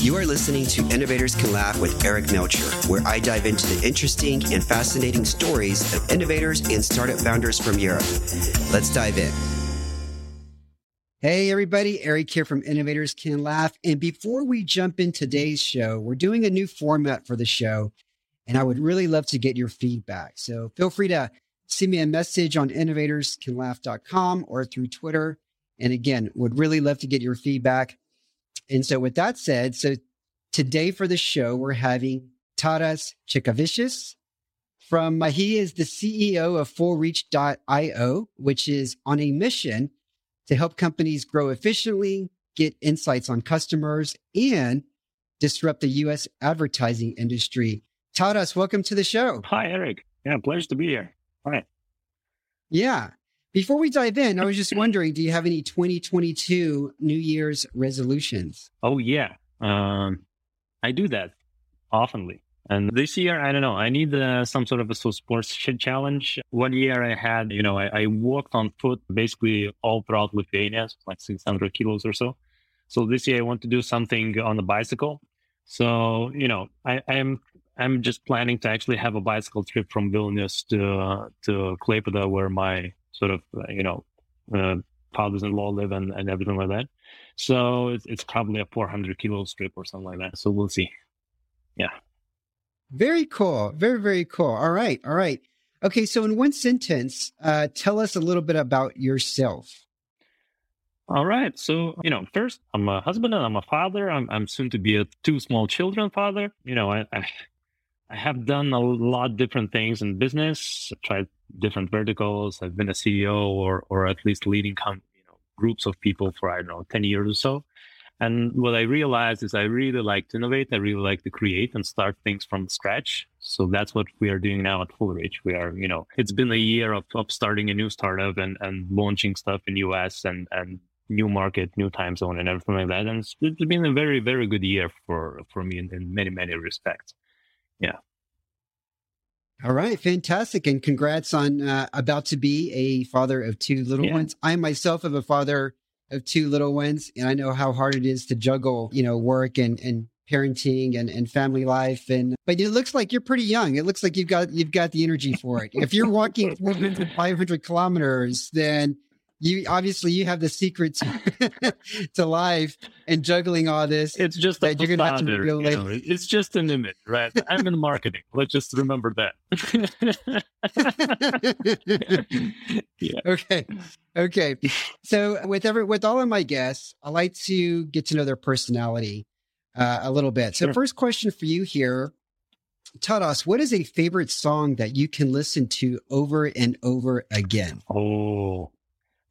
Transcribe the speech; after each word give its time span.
You 0.00 0.14
are 0.16 0.24
listening 0.24 0.64
to 0.66 0.88
Innovators 0.94 1.34
Can 1.34 1.50
Laugh 1.50 1.80
with 1.80 2.04
Eric 2.04 2.30
Melcher, 2.30 2.64
where 2.86 3.02
I 3.04 3.18
dive 3.18 3.46
into 3.46 3.66
the 3.66 3.84
interesting 3.84 4.40
and 4.54 4.62
fascinating 4.62 5.24
stories 5.24 5.92
of 5.92 6.08
innovators 6.08 6.60
and 6.68 6.84
startup 6.84 7.18
founders 7.18 7.58
from 7.58 7.80
Europe. 7.80 8.04
Let's 8.72 8.94
dive 8.94 9.18
in. 9.18 9.32
Hey, 11.18 11.50
everybody. 11.50 12.00
Eric 12.00 12.30
here 12.30 12.44
from 12.44 12.62
Innovators 12.62 13.12
Can 13.12 13.42
Laugh. 13.42 13.72
And 13.82 13.98
before 13.98 14.44
we 14.44 14.62
jump 14.62 15.00
in 15.00 15.10
today's 15.10 15.60
show, 15.60 15.98
we're 15.98 16.14
doing 16.14 16.44
a 16.44 16.50
new 16.50 16.68
format 16.68 17.26
for 17.26 17.34
the 17.34 17.44
show. 17.44 17.90
And 18.46 18.56
I 18.56 18.62
would 18.62 18.78
really 18.78 19.08
love 19.08 19.26
to 19.26 19.38
get 19.38 19.56
your 19.56 19.66
feedback. 19.66 20.34
So 20.36 20.70
feel 20.76 20.90
free 20.90 21.08
to 21.08 21.28
send 21.66 21.90
me 21.90 21.98
a 21.98 22.06
message 22.06 22.56
on 22.56 22.68
innovatorscanlaugh.com 22.68 24.44
or 24.46 24.64
through 24.64 24.86
Twitter. 24.86 25.38
And 25.80 25.92
again, 25.92 26.30
would 26.36 26.56
really 26.56 26.78
love 26.78 26.98
to 26.98 27.08
get 27.08 27.20
your 27.20 27.34
feedback. 27.34 27.98
And 28.70 28.84
so, 28.84 28.98
with 28.98 29.14
that 29.14 29.38
said, 29.38 29.74
so 29.74 29.94
today 30.52 30.90
for 30.90 31.06
the 31.06 31.16
show, 31.16 31.56
we're 31.56 31.72
having 31.72 32.30
Tadas 32.56 33.14
Chikavicius 33.28 34.14
from, 34.78 35.22
uh, 35.22 35.30
he 35.30 35.58
is 35.58 35.74
the 35.74 35.84
CEO 35.84 36.58
of 36.58 36.68
FullReach.io, 36.72 38.28
which 38.36 38.68
is 38.68 38.96
on 39.04 39.20
a 39.20 39.32
mission 39.32 39.90
to 40.46 40.56
help 40.56 40.76
companies 40.76 41.24
grow 41.24 41.50
efficiently, 41.50 42.30
get 42.56 42.74
insights 42.80 43.28
on 43.28 43.42
customers, 43.42 44.16
and 44.34 44.82
disrupt 45.40 45.80
the 45.80 45.88
US 45.88 46.26
advertising 46.40 47.12
industry. 47.12 47.82
Tadas, 48.16 48.56
welcome 48.56 48.82
to 48.84 48.94
the 48.94 49.04
show. 49.04 49.42
Hi, 49.44 49.66
Eric. 49.66 50.04
Yeah, 50.24 50.38
pleasure 50.42 50.68
to 50.68 50.74
be 50.74 50.88
here. 50.88 51.14
Hi. 51.46 51.64
Yeah. 52.70 53.10
Before 53.52 53.78
we 53.78 53.90
dive 53.90 54.18
in, 54.18 54.38
I 54.38 54.44
was 54.44 54.56
just 54.56 54.72
wondering, 54.76 55.12
do 55.12 55.22
you 55.22 55.32
have 55.32 55.46
any 55.46 55.62
2022 55.62 56.94
New 57.00 57.16
Year's 57.16 57.66
resolutions? 57.74 58.70
Oh 58.82 58.98
yeah, 58.98 59.34
um, 59.60 60.20
I 60.82 60.92
do 60.92 61.08
that 61.08 61.32
oftenly. 61.92 62.40
And 62.70 62.90
this 62.92 63.16
year, 63.16 63.40
I 63.40 63.50
don't 63.50 63.62
know, 63.62 63.76
I 63.76 63.88
need 63.88 64.14
uh, 64.14 64.44
some 64.44 64.66
sort 64.66 64.82
of 64.82 64.90
a 64.90 64.94
sports 64.94 65.56
challenge. 65.56 66.38
One 66.50 66.74
year 66.74 67.02
I 67.02 67.14
had, 67.14 67.50
you 67.50 67.62
know, 67.62 67.78
I, 67.78 68.02
I, 68.02 68.06
walked 68.06 68.54
on 68.54 68.74
foot 68.78 69.00
basically 69.12 69.72
all 69.82 70.02
throughout 70.02 70.34
Lithuania, 70.34 70.88
like 71.06 71.18
600 71.18 71.72
kilos 71.72 72.04
or 72.04 72.12
so. 72.12 72.36
So 72.88 73.06
this 73.06 73.26
year 73.26 73.38
I 73.38 73.40
want 73.40 73.62
to 73.62 73.68
do 73.68 73.80
something 73.80 74.38
on 74.38 74.56
the 74.56 74.62
bicycle. 74.62 75.22
So, 75.64 76.30
you 76.34 76.46
know, 76.46 76.68
I, 76.84 77.00
I'm 77.08 77.40
I'm 77.78 78.02
just 78.02 78.26
planning 78.26 78.58
to 78.60 78.68
actually 78.68 78.96
have 78.96 79.14
a 79.14 79.20
bicycle 79.20 79.62
trip 79.62 79.90
from 79.90 80.10
Vilnius 80.12 80.66
to 80.68 80.98
uh, 80.98 81.28
to 81.42 81.76
Klaipeda, 81.80 82.28
where 82.28 82.50
my 82.50 82.92
sort 83.18 83.32
of 83.32 83.40
uh, 83.56 83.62
you 83.68 83.82
know 83.82 84.04
uh, 84.54 84.76
fathers-in-law 85.14 85.70
live 85.70 85.92
and, 85.92 86.12
and 86.12 86.30
everything 86.30 86.56
like 86.56 86.68
that. 86.68 86.86
So 87.36 87.88
it's, 87.88 88.06
it's 88.06 88.24
probably 88.24 88.60
a 88.60 88.66
400 88.66 89.18
kilo 89.18 89.44
strip 89.44 89.72
or 89.76 89.84
something 89.84 90.06
like 90.06 90.18
that. 90.18 90.38
So 90.38 90.50
we'll 90.50 90.68
see. 90.68 90.90
Yeah. 91.76 91.90
Very 92.90 93.26
cool. 93.26 93.72
Very 93.76 94.00
very 94.00 94.24
cool. 94.24 94.46
All 94.46 94.70
right. 94.70 95.00
All 95.04 95.14
right. 95.14 95.40
Okay. 95.82 96.06
So 96.06 96.24
in 96.24 96.36
one 96.36 96.52
sentence, 96.52 97.32
uh, 97.42 97.68
tell 97.74 98.00
us 98.00 98.16
a 98.16 98.20
little 98.20 98.42
bit 98.42 98.56
about 98.56 98.96
yourself. 98.96 99.84
All 101.08 101.24
right. 101.24 101.58
So, 101.58 101.98
you 102.04 102.10
know, 102.10 102.26
first, 102.34 102.60
I'm 102.74 102.88
a 102.88 103.00
husband 103.00 103.32
and 103.32 103.42
I'm 103.42 103.56
a 103.56 103.62
father. 103.62 104.10
I'm, 104.10 104.28
I'm 104.30 104.46
soon 104.46 104.68
to 104.70 104.78
be 104.78 104.96
a 104.96 105.06
two 105.22 105.40
small 105.40 105.66
children 105.66 106.10
father. 106.10 106.52
You 106.64 106.74
know, 106.74 106.92
I, 106.92 107.06
I, 107.12 107.26
I 108.10 108.16
have 108.16 108.44
done 108.44 108.72
a 108.74 108.80
lot 108.80 109.30
of 109.30 109.36
different 109.38 109.72
things 109.72 110.02
in 110.02 110.18
business. 110.18 110.90
I've 110.92 111.00
tried 111.00 111.26
different 111.58 111.90
verticals. 111.90 112.60
I've 112.62 112.76
been 112.76 112.88
a 112.88 112.92
CEO 112.92 113.46
or 113.48 113.84
or 113.88 114.06
at 114.06 114.24
least 114.24 114.46
leading 114.46 114.74
com- 114.74 115.02
you 115.14 115.22
know 115.26 115.38
groups 115.56 115.86
of 115.86 116.00
people 116.00 116.32
for 116.38 116.50
I 116.50 116.58
don't 116.58 116.68
know 116.68 116.86
ten 116.90 117.04
years 117.04 117.30
or 117.30 117.34
so. 117.34 117.64
And 118.20 118.52
what 118.54 118.74
I 118.74 118.80
realized 118.80 119.42
is 119.44 119.54
I 119.54 119.62
really 119.62 120.02
like 120.02 120.28
to 120.28 120.38
innovate. 120.38 120.68
I 120.72 120.76
really 120.76 121.00
like 121.00 121.22
to 121.22 121.30
create 121.30 121.74
and 121.74 121.86
start 121.86 122.16
things 122.24 122.44
from 122.44 122.68
scratch. 122.68 123.28
So 123.38 123.66
that's 123.66 123.94
what 123.94 124.06
we 124.18 124.28
are 124.30 124.40
doing 124.40 124.62
now 124.62 124.82
at 124.82 124.92
Full 124.92 125.08
Reach. 125.08 125.40
We 125.44 125.54
are, 125.54 125.72
you 125.76 125.86
know, 125.86 126.06
it's 126.16 126.32
been 126.32 126.50
a 126.50 126.56
year 126.56 126.92
of, 126.94 127.04
of 127.14 127.30
starting 127.30 127.70
a 127.70 127.74
new 127.74 127.88
startup 127.88 128.36
and, 128.36 128.56
and 128.60 128.88
launching 128.90 129.36
stuff 129.36 129.60
in 129.68 129.76
US 129.76 130.24
and, 130.24 130.48
and 130.50 130.80
new 131.08 131.28
market, 131.28 131.70
new 131.76 131.90
time 131.90 132.16
zone 132.16 132.40
and 132.40 132.48
everything 132.48 132.74
like 132.74 132.88
that. 132.88 133.06
And 133.06 133.20
it's, 133.20 133.36
it's 133.40 133.64
been 133.64 133.86
a 133.86 133.92
very, 133.92 134.18
very 134.18 134.48
good 134.48 134.64
year 134.64 134.90
for, 135.06 135.40
for 135.52 135.62
me 135.62 135.78
in, 135.78 135.88
in 135.94 136.12
many, 136.12 136.30
many 136.30 136.54
respects. 136.54 137.14
Yeah. 137.78 137.98
All 139.64 139.72
right, 139.72 139.98
fantastic, 139.98 140.68
and 140.68 140.80
congrats 140.80 141.34
on 141.34 141.60
uh, 141.60 141.88
about 141.92 142.26
to 142.26 142.36
be 142.36 142.72
a 142.72 143.04
father 143.04 143.42
of 143.42 143.58
two 143.58 143.84
little 143.84 144.06
yeah. 144.06 144.14
ones. 144.14 144.36
I 144.40 144.54
myself 144.54 145.04
am 145.04 145.16
a 145.16 145.22
father 145.22 145.74
of 146.12 146.24
two 146.24 146.48
little 146.48 146.72
ones, 146.72 147.10
and 147.16 147.28
I 147.28 147.34
know 147.34 147.52
how 147.52 147.72
hard 147.72 147.96
it 147.96 148.06
is 148.06 148.26
to 148.26 148.36
juggle, 148.36 148.88
you 148.92 149.02
know, 149.02 149.16
work 149.16 149.58
and 149.58 149.80
and 149.80 150.06
parenting 150.30 150.98
and, 150.98 151.08
and 151.10 151.28
family 151.28 151.64
life. 151.64 152.08
And 152.08 152.36
but 152.46 152.60
it 152.60 152.70
looks 152.70 152.94
like 152.94 153.12
you're 153.12 153.20
pretty 153.20 153.42
young. 153.42 153.76
It 153.76 153.84
looks 153.84 154.02
like 154.02 154.16
you've 154.16 154.28
got 154.28 154.52
you've 154.52 154.70
got 154.70 154.92
the 154.92 155.02
energy 155.02 155.32
for 155.32 155.64
it. 155.64 155.70
If 155.74 155.92
you're 155.92 156.08
walking 156.08 156.54
400, 156.56 157.10
500 157.16 157.62
kilometers, 157.64 158.50
then 158.52 158.96
you 159.40 159.64
obviously 159.68 160.12
you 160.12 160.24
have 160.24 160.40
the 160.40 160.48
secrets 160.48 161.02
to 162.14 162.26
life 162.26 162.76
and 163.06 163.22
juggling 163.22 163.68
all 163.68 163.86
this. 163.86 164.16
It's 164.16 164.36
just 164.36 164.60
that 164.62 164.80
you're 164.80 164.96
gonna 164.96 165.10
have 165.10 165.24
to 165.24 165.42
feel 165.42 165.62
like, 165.62 165.78
know, 165.78 165.88
it's 165.88 166.26
just 166.26 166.56
an 166.56 166.70
image, 166.70 166.96
right? 167.06 167.32
I'm 167.48 167.66
in 167.66 167.78
marketing. 167.78 168.22
Let's 168.34 168.52
just 168.52 168.72
remember 168.72 169.14
that. 169.16 169.34
yeah. 172.98 173.20
Okay. 173.26 173.66
Okay. 174.16 174.56
So 175.04 175.46
with 175.46 175.64
every 175.64 175.84
with 175.84 176.04
all 176.04 176.20
of 176.20 176.28
my 176.28 176.42
guests, 176.42 176.94
I 177.02 177.10
like 177.10 177.34
to 177.44 177.84
get 177.86 178.06
to 178.06 178.16
know 178.16 178.24
their 178.24 178.36
personality 178.36 179.26
uh, 179.76 180.00
a 180.02 180.10
little 180.10 180.32
bit. 180.32 180.56
So 180.56 180.66
sure. 180.66 180.74
first 180.74 180.96
question 180.96 181.30
for 181.30 181.44
you 181.44 181.62
here. 181.62 182.12
Tadas, 183.00 183.46
what 183.46 183.60
is 183.60 183.72
a 183.72 183.84
favorite 183.84 184.30
song 184.30 184.76
that 184.76 184.96
you 184.96 185.08
can 185.08 185.30
listen 185.30 185.68
to 185.68 186.00
over 186.10 186.46
and 186.46 186.76
over 186.82 187.26
again? 187.30 187.82
Oh, 187.90 188.72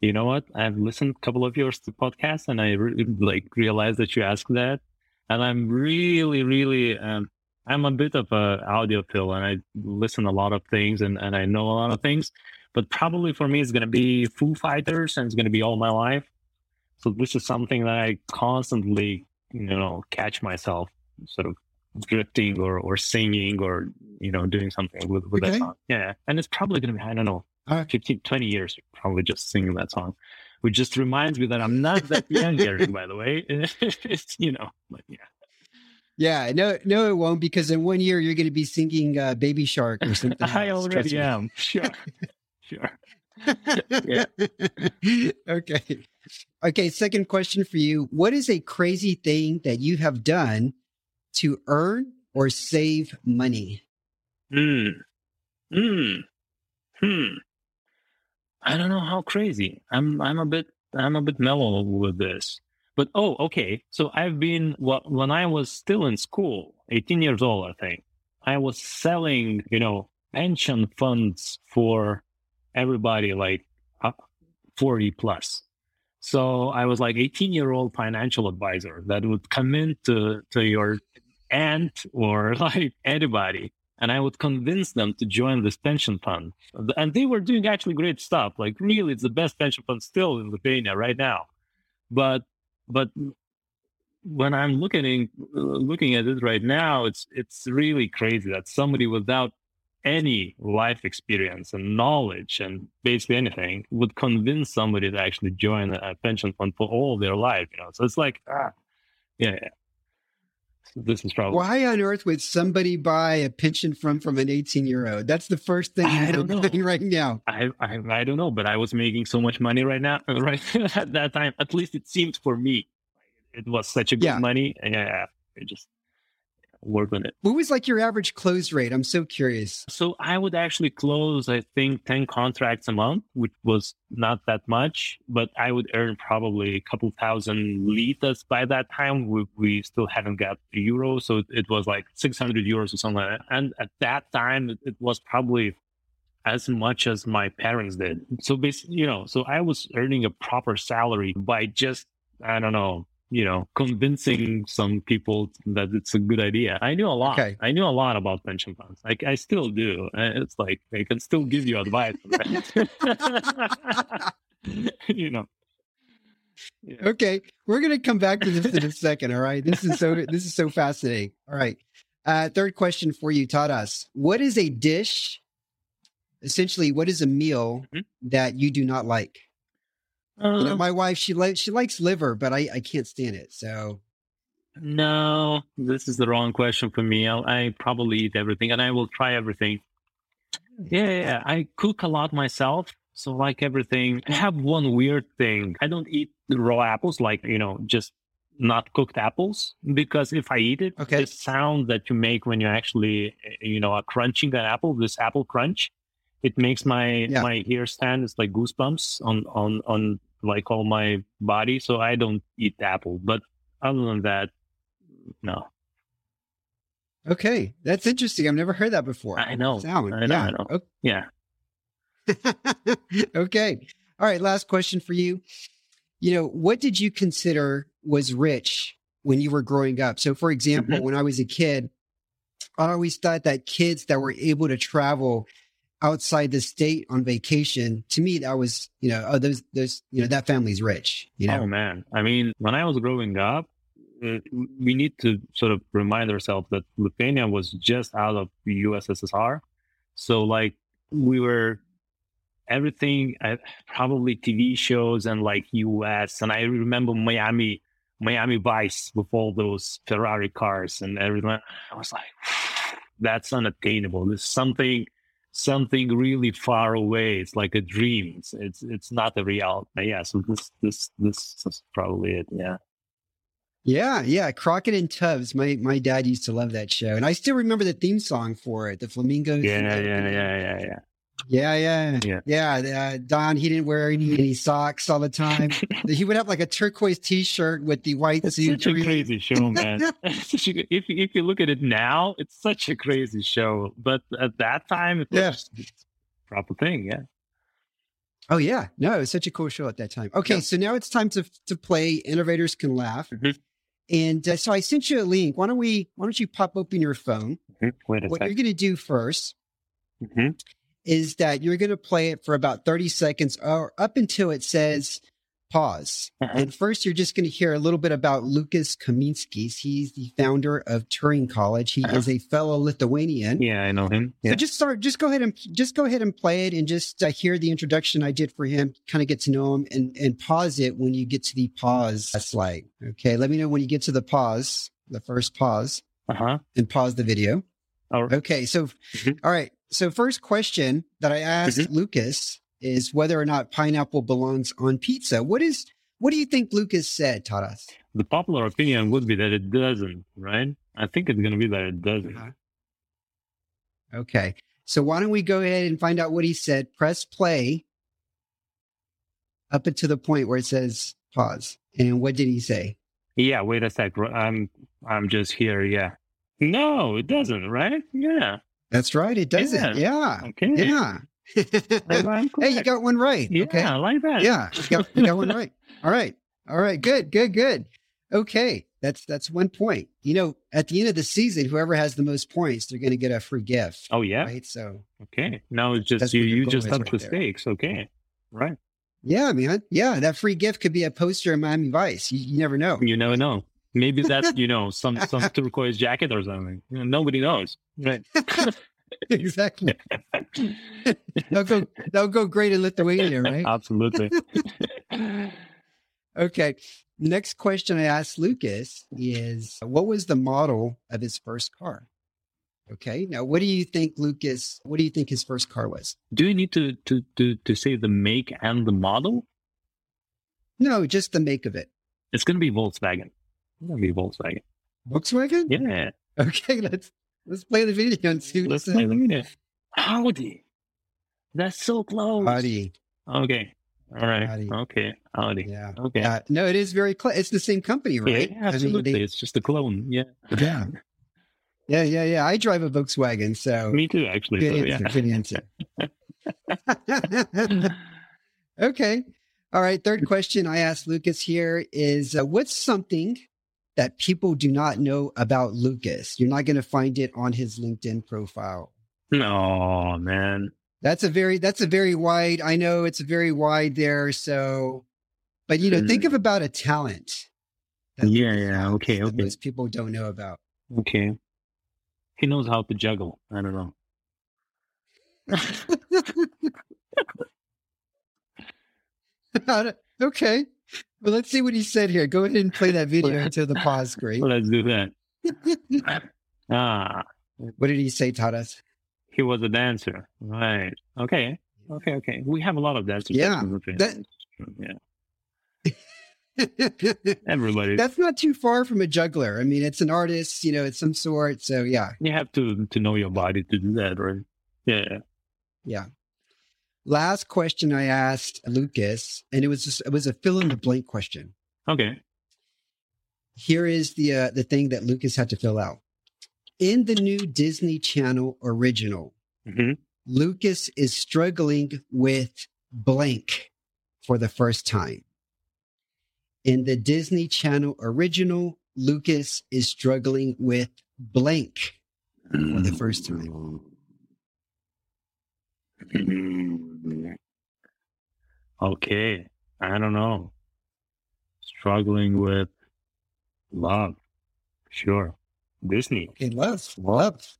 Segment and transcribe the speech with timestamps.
[0.02, 0.46] you know what?
[0.54, 4.24] I've listened a couple of yours to podcasts and I really like realized that you
[4.24, 4.80] asked that.
[5.30, 7.30] And I'm really, really, um,
[7.66, 11.36] I'm a bit of a audiophile and I listen a lot of things and, and
[11.36, 12.32] I know a lot of things,
[12.74, 15.64] but probably for me, it's going to be Foo Fighters and it's going to be
[15.64, 16.24] all my life.
[17.00, 20.90] So this is something that I constantly, you know, catch myself
[21.26, 21.56] sort of
[22.08, 25.54] drifting or, or singing or, you know, doing something with, with okay.
[25.54, 25.74] that song.
[25.88, 26.14] Yeah.
[26.28, 29.50] And it's probably going to be, I don't know, uh, 15, 20 years probably just
[29.50, 30.16] singing that song,
[30.62, 33.46] which just reminds me that I'm not that young, Eric, by the way.
[33.50, 35.18] it's, you know, but yeah.
[36.18, 39.36] Yeah, no, no, it won't because in one year you're going to be singing uh,
[39.36, 40.38] "Baby Shark" or something.
[40.50, 41.52] I already am.
[41.54, 41.92] Sure,
[42.62, 42.90] sure.
[44.04, 44.26] yeah.
[45.48, 46.04] okay.
[46.66, 46.90] Okay.
[46.90, 50.74] Second question for you: What is a crazy thing that you have done
[51.36, 53.84] to earn or save money?
[54.52, 54.88] Hmm.
[55.72, 56.16] Hmm.
[57.00, 57.34] Hmm.
[58.68, 59.82] I don't know how crazy.
[59.92, 62.60] I'm I'm a bit I'm a bit mellow with this.
[62.98, 63.84] But oh, okay.
[63.92, 68.04] So I've been well, when I was still in school, 18 years old, I think.
[68.44, 72.24] I was selling, you know, pension funds for
[72.76, 73.66] everybody like
[74.02, 74.12] uh,
[74.78, 75.64] 40 plus.
[76.20, 80.62] So I was like 18 year old financial advisor that would come in to, to
[80.62, 80.98] your
[81.50, 86.54] aunt or like anybody and I would convince them to join this pension fund.
[86.96, 88.54] And they were doing actually great stuff.
[88.58, 91.46] Like really, it's the best pension fund still in Lithuania right now.
[92.12, 92.44] But
[92.88, 93.10] but
[94.24, 99.54] when I'm looking looking at it right now, it's it's really crazy that somebody without
[100.06, 106.16] any life experience and knowledge and basically anything would convince somebody to actually join a
[106.24, 107.68] pension fund for all their life.
[107.74, 108.72] You know, so it's like ah,
[109.38, 109.70] yeah,
[110.96, 114.88] this is probably Why on earth would somebody buy a pension fund from an 18
[114.88, 115.28] year old?
[115.28, 116.62] That's the first thing I don't know.
[116.84, 117.42] right now.
[117.48, 120.62] I, I I don't know, but I was making so much money right now, right
[120.98, 121.54] at that time.
[121.60, 122.88] At least it seemed for me,
[123.54, 124.40] it was such a good Yeah.
[124.40, 124.76] money.
[124.82, 125.26] and Yeah,
[125.56, 125.88] it just
[126.82, 127.34] work on it.
[127.42, 128.94] What was like your average close rate?
[128.94, 129.86] I'm so curious.
[129.90, 134.62] So I would actually close, I think, ten contracts a month, which was not that
[134.68, 139.28] much, but I would earn probably a couple thousand litas by that time.
[139.28, 142.98] We, we still haven't got the euro, so it, was like six hundred euros or
[142.98, 143.46] something like that.
[143.50, 145.76] And at that time, it, it was probably
[146.46, 148.26] as much as my parents did.
[148.40, 152.08] So basically, you know, so I was earning a proper salary by just,
[152.42, 156.78] I don't know, you know, convincing some people that it's a good idea.
[156.82, 157.40] I knew a lot.
[157.40, 157.58] Okay.
[157.62, 159.02] I knew a lot about pension funds.
[159.04, 160.10] Like I still do.
[160.14, 162.16] It's like I can still give you advice.
[165.08, 165.46] you know.
[166.84, 167.10] Yeah.
[167.10, 169.34] Okay, we're gonna come back to this in a second.
[169.34, 171.32] All right, this is so this is so fascinating.
[171.48, 171.78] All right,
[172.26, 174.06] uh, third question for you, Tadas.
[174.14, 175.42] What is a dish?
[176.42, 178.06] Essentially, what is a meal Mhm.
[178.24, 179.38] that you do not like?
[180.40, 183.52] Um, my wife, she likes she likes liver, but I I can't stand it.
[183.54, 184.02] So
[184.80, 187.28] no, this is the wrong question for me.
[187.28, 189.80] I'll, I probably eat everything, and I will try everything.
[190.78, 191.44] Yeah, yeah, yeah.
[191.46, 192.94] I cook a lot myself.
[193.14, 195.76] So like everything, I have one weird thing.
[195.82, 198.14] I don't eat raw apples, like, you know, just
[198.60, 201.22] not cooked apples, because if I eat it, Okay.
[201.22, 205.18] the sound that you make when you actually, you know, are crunching an apple, this
[205.18, 205.90] apple crunch,
[206.44, 207.42] it makes my, Yeah.
[207.42, 208.24] my hair stand.
[208.24, 211.80] It's like goosebumps on, on, on like all my body.
[211.80, 213.42] So I don't eat apple, but
[213.82, 214.50] other than that,
[215.44, 215.68] no.
[217.30, 218.48] okay, that's interesting.
[218.48, 219.40] I've never heard that before.
[219.40, 219.80] I know.
[219.80, 220.16] Sound.
[220.16, 220.44] I know, yeah.
[220.44, 220.68] I know.
[220.72, 220.86] Okay.
[221.04, 221.26] Yeah.
[223.36, 223.88] okay.
[224.20, 224.42] All right.
[224.42, 225.42] Last question for you.
[226.20, 230.20] You know, what did you consider was rich when you were growing up?
[230.20, 231.02] So, for example, Mhm.
[231.04, 231.90] when I was a kid,
[232.78, 235.48] I always thought that kids that were able to travel
[236.02, 240.22] outside the state on vacation, to me, that was, you know, oh, those, those, you
[240.22, 241.62] know, that family's rich, you know?
[241.62, 243.66] Oh man, I mean, when I was growing up,
[244.24, 244.40] uh,
[244.80, 249.62] we need to sort of remind ourselves that Lithuania was just out of the USSR,
[250.16, 250.76] so like
[251.12, 251.80] we were
[252.68, 257.82] everything, uh, probably TV shows and like US, and I remember Miami,
[258.20, 261.50] Miami Vice with all those Ferrari cars and everything.
[261.92, 262.24] I was like,
[263.20, 264.26] that's unattainable.
[264.26, 265.06] There's something
[265.58, 267.40] something really far away.
[267.40, 268.36] It's like a dream.
[268.38, 269.90] It's it's, it's not a reality.
[269.98, 270.24] Yeah.
[270.24, 272.48] So this this this is probably it.
[272.52, 272.78] Yeah.
[273.84, 274.52] Yeah, yeah.
[274.52, 275.56] Crockett and Tubbs.
[275.56, 278.54] My my dad used to love that show, and I still remember the theme song
[278.54, 279.64] for it, the flamingos.
[279.64, 279.98] Yeah.
[279.98, 280.30] Yeah.
[280.30, 280.30] Yeah.
[280.30, 280.80] Yeah.
[280.80, 281.00] Yeah.
[281.48, 282.40] Yeah, yeah, Yeah.
[282.46, 283.12] yeah.
[283.14, 285.70] Uh, Don, he didn't wear any, any socks all the time.
[286.08, 288.82] he would have like a turquoise T-shirt with the white It's suit.
[288.82, 290.00] such a crazy show, man.
[290.42, 293.94] Such a- if if you look at it now, it's such a crazy show.
[293.98, 295.52] But at that time, it was Yeah.
[295.52, 295.84] just a
[296.48, 297.06] proper thing.
[297.06, 297.22] Yeah.
[298.50, 300.32] Oh yeah, no, it was such a cool show at that time.
[300.34, 300.60] Okay, Yeah.
[300.62, 302.14] so now it's time to to play.
[302.14, 303.58] Innovators can laugh, Mhm.
[304.10, 305.58] and uh, so I sent you a link.
[305.58, 306.10] Why don't we?
[306.16, 307.60] Why don't you pop open your phone?
[307.82, 307.94] Mhm.
[308.08, 308.56] Wait a What you're second.
[308.64, 309.56] going to do first
[310.34, 310.50] hmm
[311.08, 314.64] is that you're going to play it for about 30 seconds or up until it
[314.64, 315.22] says
[315.72, 316.32] pause.
[316.42, 316.58] Uh-huh.
[316.60, 319.78] And first, you're just going to hear a little bit about Lucas Kaminskis.
[319.80, 321.92] He's the founder of Turing College.
[321.92, 322.16] He Uh-huh.
[322.16, 323.62] is a fellow Lithuanian.
[323.62, 324.34] Yeah, I know him.
[324.46, 327.22] So just start, just go ahead and just go ahead and play it, and just
[327.22, 328.94] uh, hear the introduction I did for him.
[329.10, 331.68] Kind of get to know him, and and pause it when you get to the
[331.70, 332.86] pause slide.
[333.12, 336.58] Okay, let me know when you get to the pause, the first pause, Uh huh.
[336.78, 337.62] and pause the video.
[338.10, 338.34] All right.
[338.38, 338.88] Okay, so
[339.18, 339.40] Mhm.
[339.44, 339.72] all right.
[339.90, 341.94] So first question that I asked Mm-hmm.
[341.94, 345.44] Lucas is whether or not pineapple belongs on pizza.
[345.44, 345.86] What is
[346.20, 347.86] what do you think Lucas said, Tadas?
[348.16, 350.76] The popular opinion would be that it doesn't, right?
[350.96, 352.36] I think it's going to be that it doesn't.
[352.36, 352.52] Uh-huh.
[354.16, 354.56] Okay.
[354.86, 356.94] So why don't we go ahead and find out what he said?
[356.94, 357.86] Press play
[359.70, 361.78] up until the point where it says pause.
[362.00, 362.98] And what did he say?
[363.36, 364.18] Yeah, wait a sec.
[364.18, 364.70] I'm
[365.08, 365.84] I'm just here.
[365.84, 366.12] Yeah.
[366.60, 368.02] No, it doesn't, right?
[368.14, 368.58] Yeah.
[368.92, 369.38] That's right.
[369.38, 369.98] It doesn't.
[369.98, 370.42] Yeah.
[370.50, 370.72] Okay.
[370.76, 371.18] Yeah.
[372.10, 373.50] I'm- I'm hey, you got one right.
[373.50, 373.82] Yeah, Okay.
[373.82, 374.42] I like that.
[374.42, 374.70] Yeah.
[374.74, 375.72] You got, you got one right.
[376.04, 376.36] All right.
[376.70, 377.00] All right.
[377.00, 377.32] Good.
[377.32, 377.54] Good.
[377.54, 377.86] Good.
[378.34, 378.86] Okay.
[379.02, 380.08] That's that's one point.
[380.24, 383.12] You know, at the end of the season, whoever has the most points, they're going
[383.12, 384.08] to get a free gift.
[384.12, 384.44] Oh yeah.
[384.44, 384.66] Right.
[384.66, 385.62] So Okay.
[385.70, 386.44] Now it's just you.
[386.44, 387.68] You just up right the stakes.
[387.68, 388.10] Okay.
[388.52, 388.78] Right.
[389.24, 389.84] yeah, man.
[389.92, 392.32] Yeah, that free gift could be a poster in Miami Vice.
[392.32, 392.98] You, you never know.
[393.02, 393.64] You never know.
[393.94, 396.82] Maybe that's you know some some turquoise jacket or something.
[396.90, 397.78] You know, nobody knows.
[397.98, 398.24] Right.
[399.30, 399.96] exactly.
[401.50, 401.88] That'll go.
[402.12, 403.66] That'll go great in Lithuania, right?
[403.68, 404.30] Absolutely.
[406.38, 406.76] Okay.
[407.20, 412.08] Next question I asked Lucas is what was the model of his first car?
[412.92, 413.26] Okay.
[413.30, 414.80] Now, what do you think, Lucas?
[414.84, 416.16] What do you think his first car was?
[416.34, 419.46] Do you need to to to to say the make and the model?
[420.80, 421.90] No, just the make of it.
[422.32, 423.32] It's gonna be Volkswagen.
[423.86, 424.62] Gonna be Volkswagen.
[425.10, 425.66] Volkswagen?
[425.70, 426.12] Yeah.
[426.40, 427.12] Okay, let's
[427.46, 429.44] let's play the video and see Let's play the video.
[429.98, 430.64] Audi.
[431.56, 432.48] That's so close.
[432.48, 432.94] Audi.
[433.28, 433.74] Okay.
[434.16, 434.48] All right.
[434.50, 434.70] Audi.
[434.72, 435.14] Okay.
[435.36, 435.66] Audi.
[435.68, 435.92] Yeah.
[435.98, 436.20] Okay.
[436.22, 436.40] Yeah.
[436.50, 437.36] No, it is very close.
[437.36, 438.52] It's the same company, right?
[438.52, 439.22] Yeah, absolutely.
[439.22, 440.06] it's just a clone.
[440.10, 440.24] Yeah.
[440.58, 440.86] yeah.
[441.88, 442.46] Yeah, yeah, yeah.
[442.46, 444.60] I drive a Volkswagen, so Me too, actually.
[444.60, 445.62] good So, answer.
[445.98, 446.08] yeah.
[447.08, 447.12] Good
[447.88, 447.96] answer.
[448.82, 449.24] okay.
[449.74, 450.04] All right.
[450.04, 453.38] Third question I asked Lucas here is uh, what's something
[453.98, 456.40] that people do not know about Lucas?
[456.40, 458.94] You're not going to find it on his LinkedIn profile.
[459.32, 460.72] No, man.
[461.02, 462.62] That's a very that's a very wide.
[462.62, 464.32] I know it's very wide there.
[464.32, 465.06] So,
[465.68, 466.28] but you know, think hmm.
[466.28, 467.32] of about a talent.
[468.18, 469.44] that Yeah, Lucas yeah, okay, okay.
[469.44, 470.58] Most people don't know about.
[471.00, 471.34] Okay.
[472.38, 473.40] He knows how to juggle.
[473.52, 473.94] I don't know.
[480.22, 480.66] okay.
[481.22, 482.28] Well, let's see what he said here.
[482.28, 484.42] Go ahead and play that video until the pause screen.
[484.42, 485.12] Let's do that.
[486.72, 487.24] ah,
[487.58, 488.82] What did he say, Tadas?
[489.32, 490.28] he was a dancer.
[490.42, 490.94] Right.
[491.20, 491.60] Okay.
[491.92, 492.14] Okay.
[492.16, 492.44] Okay.
[492.46, 493.36] We have a lot of dancers.
[493.38, 493.62] Yeah,
[493.98, 494.26] that-
[494.80, 494.94] yeah.
[497.48, 497.96] Everybody.
[497.98, 499.60] That's not too far from a juggler.
[499.60, 501.62] I mean, it's an artist, you know, it's some sort.
[501.62, 504.42] So yeah, you have to to know your body to do that, right?
[504.86, 505.20] Yeah.
[505.86, 506.06] yeah.
[507.10, 510.76] Last question I asked Lucas, and it was just, it was a fill in the
[510.76, 511.54] blank question.
[511.88, 512.20] Okay.
[513.56, 516.00] Here is the uh, the thing that Lucas had to fill out.
[516.80, 519.34] In the new Disney Channel original,
[519.66, 519.94] hmm
[520.30, 523.72] Lucas is struggling with blank
[524.22, 525.24] for the first time.
[526.66, 531.94] In the Disney Channel original, Lucas is struggling with blank
[532.52, 533.80] for the first time.
[538.82, 539.48] Okay.
[539.82, 540.52] I don't know.
[541.62, 542.70] Struggling with
[543.72, 544.16] love.
[544.90, 545.36] Sure.
[545.86, 546.28] Disney.
[546.30, 547.58] Okay, love, love,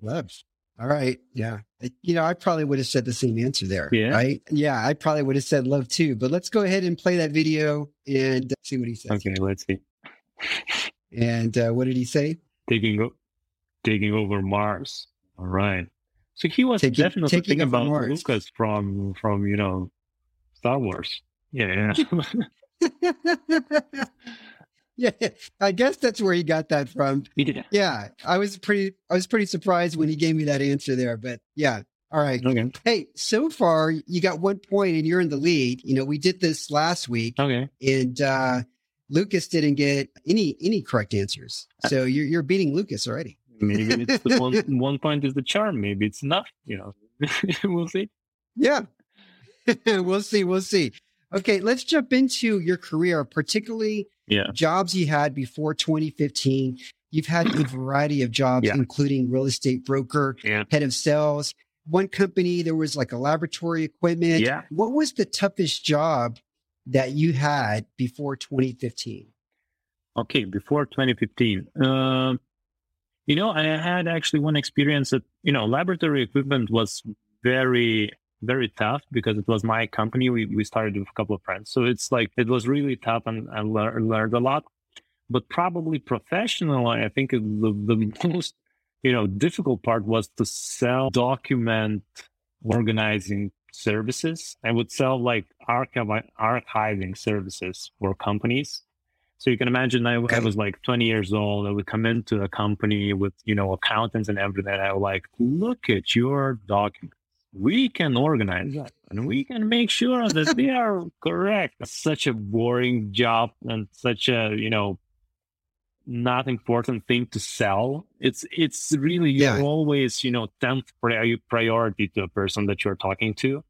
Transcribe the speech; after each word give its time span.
love. 0.00 0.30
All 0.78 0.86
right. 0.86 1.18
Yeah. 1.34 1.58
You 2.02 2.14
know, 2.14 2.24
I 2.24 2.32
probably 2.34 2.64
would 2.64 2.78
have 2.78 2.86
said 2.86 3.04
the 3.04 3.12
same 3.12 3.38
answer 3.38 3.66
there. 3.66 3.90
Yeah? 3.92 4.10
Right. 4.10 4.42
Yeah. 4.50 4.84
I 4.86 4.94
probably 4.94 5.22
would 5.22 5.36
have 5.36 5.44
said 5.44 5.66
love 5.66 5.88
too. 5.88 6.16
But 6.16 6.30
let's 6.30 6.48
go 6.48 6.62
ahead 6.62 6.84
and 6.84 6.96
play 6.96 7.16
that 7.18 7.32
video 7.32 7.90
and 8.06 8.52
see 8.62 8.78
what 8.78 8.88
he 8.88 8.94
says. 8.94 9.10
Okay, 9.12 9.34
let's 9.38 9.66
see. 9.66 9.78
And 11.12 11.56
uh, 11.58 11.70
what 11.70 11.86
did 11.86 11.96
he 11.96 12.04
say? 12.06 12.38
Taking 12.68 13.00
o- 13.02 13.14
taking 13.84 14.14
over 14.14 14.40
Mars. 14.40 15.08
All 15.38 15.46
right. 15.46 15.86
So 16.40 16.48
he 16.48 16.64
was 16.64 16.80
Taking- 16.80 17.02
definitely 17.04 17.28
taking 17.30 17.44
thinking 17.44 17.62
about 17.68 17.86
Mars. 17.86 18.08
Lucas 18.26 18.50
from 18.56 19.14
from 19.20 19.46
you 19.46 19.56
know 19.56 19.90
Star 20.54 20.78
Wars. 20.78 21.22
Yeah. 21.52 21.92
yeah. 24.96 25.10
I 25.60 25.72
guess 25.72 25.96
that's 25.96 26.20
where 26.20 26.34
he 26.34 26.42
got 26.42 26.68
that 26.70 26.88
from. 26.88 27.24
he 27.36 27.44
did. 27.44 27.64
Yeah. 27.70 28.08
I 28.24 28.38
was 28.38 28.58
pretty, 28.58 28.94
I 29.10 29.14
was 29.14 29.26
pretty 29.26 29.46
surprised 29.46 29.96
when 29.96 30.08
he 30.08 30.16
gave 30.16 30.36
me 30.36 30.44
that 30.44 30.62
answer 30.62 30.96
there. 30.96 31.16
But 31.16 31.40
yeah. 31.56 31.82
All 32.12 32.20
right. 32.22 32.44
Okay. 32.44 32.72
Hey, 32.84 33.06
so 33.14 33.50
far 33.50 33.90
you 33.90 34.20
got 34.20 34.40
one 34.40 34.58
point 34.58 34.96
and 34.96 35.06
you're 35.06 35.20
in 35.20 35.28
the 35.28 35.36
lead. 35.36 35.82
You 35.84 35.94
know, 35.94 36.04
we 36.04 36.18
did 36.18 36.40
this 36.40 36.70
last 36.70 37.08
week. 37.08 37.38
Okay. 37.38 37.68
and 37.80 38.20
uh, 38.20 38.62
Lucas 39.08 39.48
didn't 39.48 39.74
get 39.74 40.08
any 40.26 40.56
any 40.60 40.82
correct 40.82 41.14
answers. 41.14 41.66
Uh, 41.84 41.88
So 41.88 42.04
you're 42.04 42.26
you're 42.26 42.42
beating 42.42 42.74
Lucas 42.74 43.06
already. 43.08 43.38
Maybe 43.60 44.02
it's 44.08 44.22
the 44.22 44.38
one 44.38 44.54
one 44.78 44.98
point 44.98 45.24
is 45.24 45.34
the 45.34 45.42
charm. 45.42 45.80
Maybe 45.80 46.06
it's 46.06 46.22
enough. 46.22 46.48
You 46.66 46.78
know. 46.78 46.94
we'll 47.64 47.88
see. 47.88 48.08
Yeah, 48.56 48.82
we'll 49.86 50.22
see. 50.22 50.44
We'll 50.44 50.60
see. 50.62 50.92
Okay, 51.32 51.60
let's 51.60 51.84
jump 51.84 52.12
into 52.12 52.58
your 52.58 52.76
career, 52.76 53.24
particularly 53.24 54.08
Yeah. 54.26 54.46
jobs 54.52 54.96
you 54.96 55.06
had 55.06 55.34
before 55.34 55.74
2015. 55.74 56.78
You've 57.12 57.26
had 57.26 57.46
a 57.54 57.62
variety 57.68 58.22
of 58.22 58.30
jobs, 58.32 58.66
Yeah. 58.66 58.74
including 58.74 59.30
real 59.30 59.44
estate 59.44 59.84
broker, 59.84 60.36
Yeah. 60.42 60.64
head 60.70 60.82
of 60.82 60.92
sales. 60.92 61.54
One 61.86 62.08
company, 62.08 62.62
there 62.62 62.74
was 62.74 62.96
like 62.96 63.12
a 63.12 63.16
laboratory 63.16 63.84
equipment. 63.84 64.40
Yeah. 64.40 64.62
What 64.70 64.92
was 64.92 65.12
the 65.12 65.24
toughest 65.24 65.84
job 65.84 66.38
that 66.86 67.12
you 67.12 67.32
had 67.32 67.86
before 67.96 68.34
2015? 68.36 69.28
Okay, 70.16 70.44
before 70.44 70.84
2015. 70.86 71.68
Um, 71.80 72.40
you 73.30 73.36
know, 73.36 73.52
I 73.52 73.62
had 73.62 74.08
actually 74.08 74.40
one 74.40 74.56
experience 74.56 75.10
that, 75.10 75.22
you 75.44 75.52
know, 75.52 75.64
laboratory 75.64 76.20
equipment 76.20 76.68
was 76.68 77.00
very, 77.44 78.10
very 78.42 78.68
tough 78.70 79.02
because 79.12 79.38
it 79.38 79.46
was 79.46 79.62
my 79.62 79.86
company. 79.86 80.28
We, 80.30 80.46
we 80.46 80.64
started 80.64 80.96
with 80.98 81.06
a 81.06 81.12
couple 81.12 81.36
of 81.36 81.42
friends. 81.42 81.70
So 81.70 81.84
it's 81.84 82.10
like, 82.10 82.32
it 82.36 82.48
was 82.48 82.66
really 82.66 82.96
tough 82.96 83.22
and 83.26 83.48
I 83.48 83.60
lear- 83.60 84.00
learned 84.00 84.34
a 84.34 84.40
lot. 84.40 84.64
But 85.28 85.48
probably 85.48 86.00
professional, 86.00 86.88
I 86.88 87.08
think 87.08 87.30
the, 87.30 87.38
the 87.38 88.28
most, 88.28 88.56
you 89.04 89.12
know, 89.12 89.28
difficult 89.28 89.84
part 89.84 90.04
was 90.04 90.26
to 90.38 90.44
sell 90.44 91.10
document 91.10 92.02
organizing 92.64 93.52
services. 93.72 94.56
I 94.64 94.72
would 94.72 94.90
sell 94.90 95.22
like 95.22 95.46
archive- 95.68 96.30
archiving 96.36 97.16
services 97.16 97.92
for 98.00 98.12
companies. 98.12 98.82
So 99.40 99.48
you 99.48 99.56
can 99.56 99.68
imagine 99.68 100.06
I, 100.06 100.16
I 100.16 100.38
was 100.40 100.54
like 100.54 100.82
20 100.82 101.06
years 101.06 101.32
old. 101.32 101.66
I 101.66 101.70
would 101.70 101.86
come 101.86 102.04
into 102.04 102.42
a 102.42 102.48
company 102.48 103.14
with, 103.14 103.32
you 103.46 103.54
know, 103.54 103.72
accountants 103.72 104.28
and 104.28 104.38
everything. 104.38 104.74
I 104.74 104.92
would 104.92 105.00
like, 105.00 105.24
look 105.38 105.88
at 105.88 106.14
your 106.14 106.58
documents. 106.66 107.16
We 107.54 107.88
can 107.88 108.18
organize 108.18 108.74
that 108.74 108.92
and 109.10 109.26
we 109.26 109.44
can 109.44 109.66
make 109.66 109.88
sure 109.88 110.28
that 110.28 110.54
they 110.58 110.68
are 110.84 111.04
correct. 111.22 111.76
It's 111.80 111.90
such 112.02 112.26
a 112.26 112.34
boring 112.34 113.12
job 113.14 113.52
and 113.66 113.88
such 113.92 114.28
a, 114.28 114.54
you 114.54 114.68
know, 114.68 114.98
not 116.06 116.46
important 116.46 117.06
thing 117.06 117.24
to 117.28 117.40
sell. 117.40 118.06
It's, 118.20 118.44
it's 118.52 118.92
really, 118.94 119.30
Yeah. 119.30 119.62
always, 119.62 120.22
you 120.22 120.32
know, 120.32 120.48
10th 120.60 120.88
pri- 121.00 121.40
priority 121.48 122.08
to 122.08 122.24
a 122.24 122.28
person 122.28 122.66
that 122.66 122.84
you're 122.84 122.94
talking 122.94 123.32
to 123.36 123.64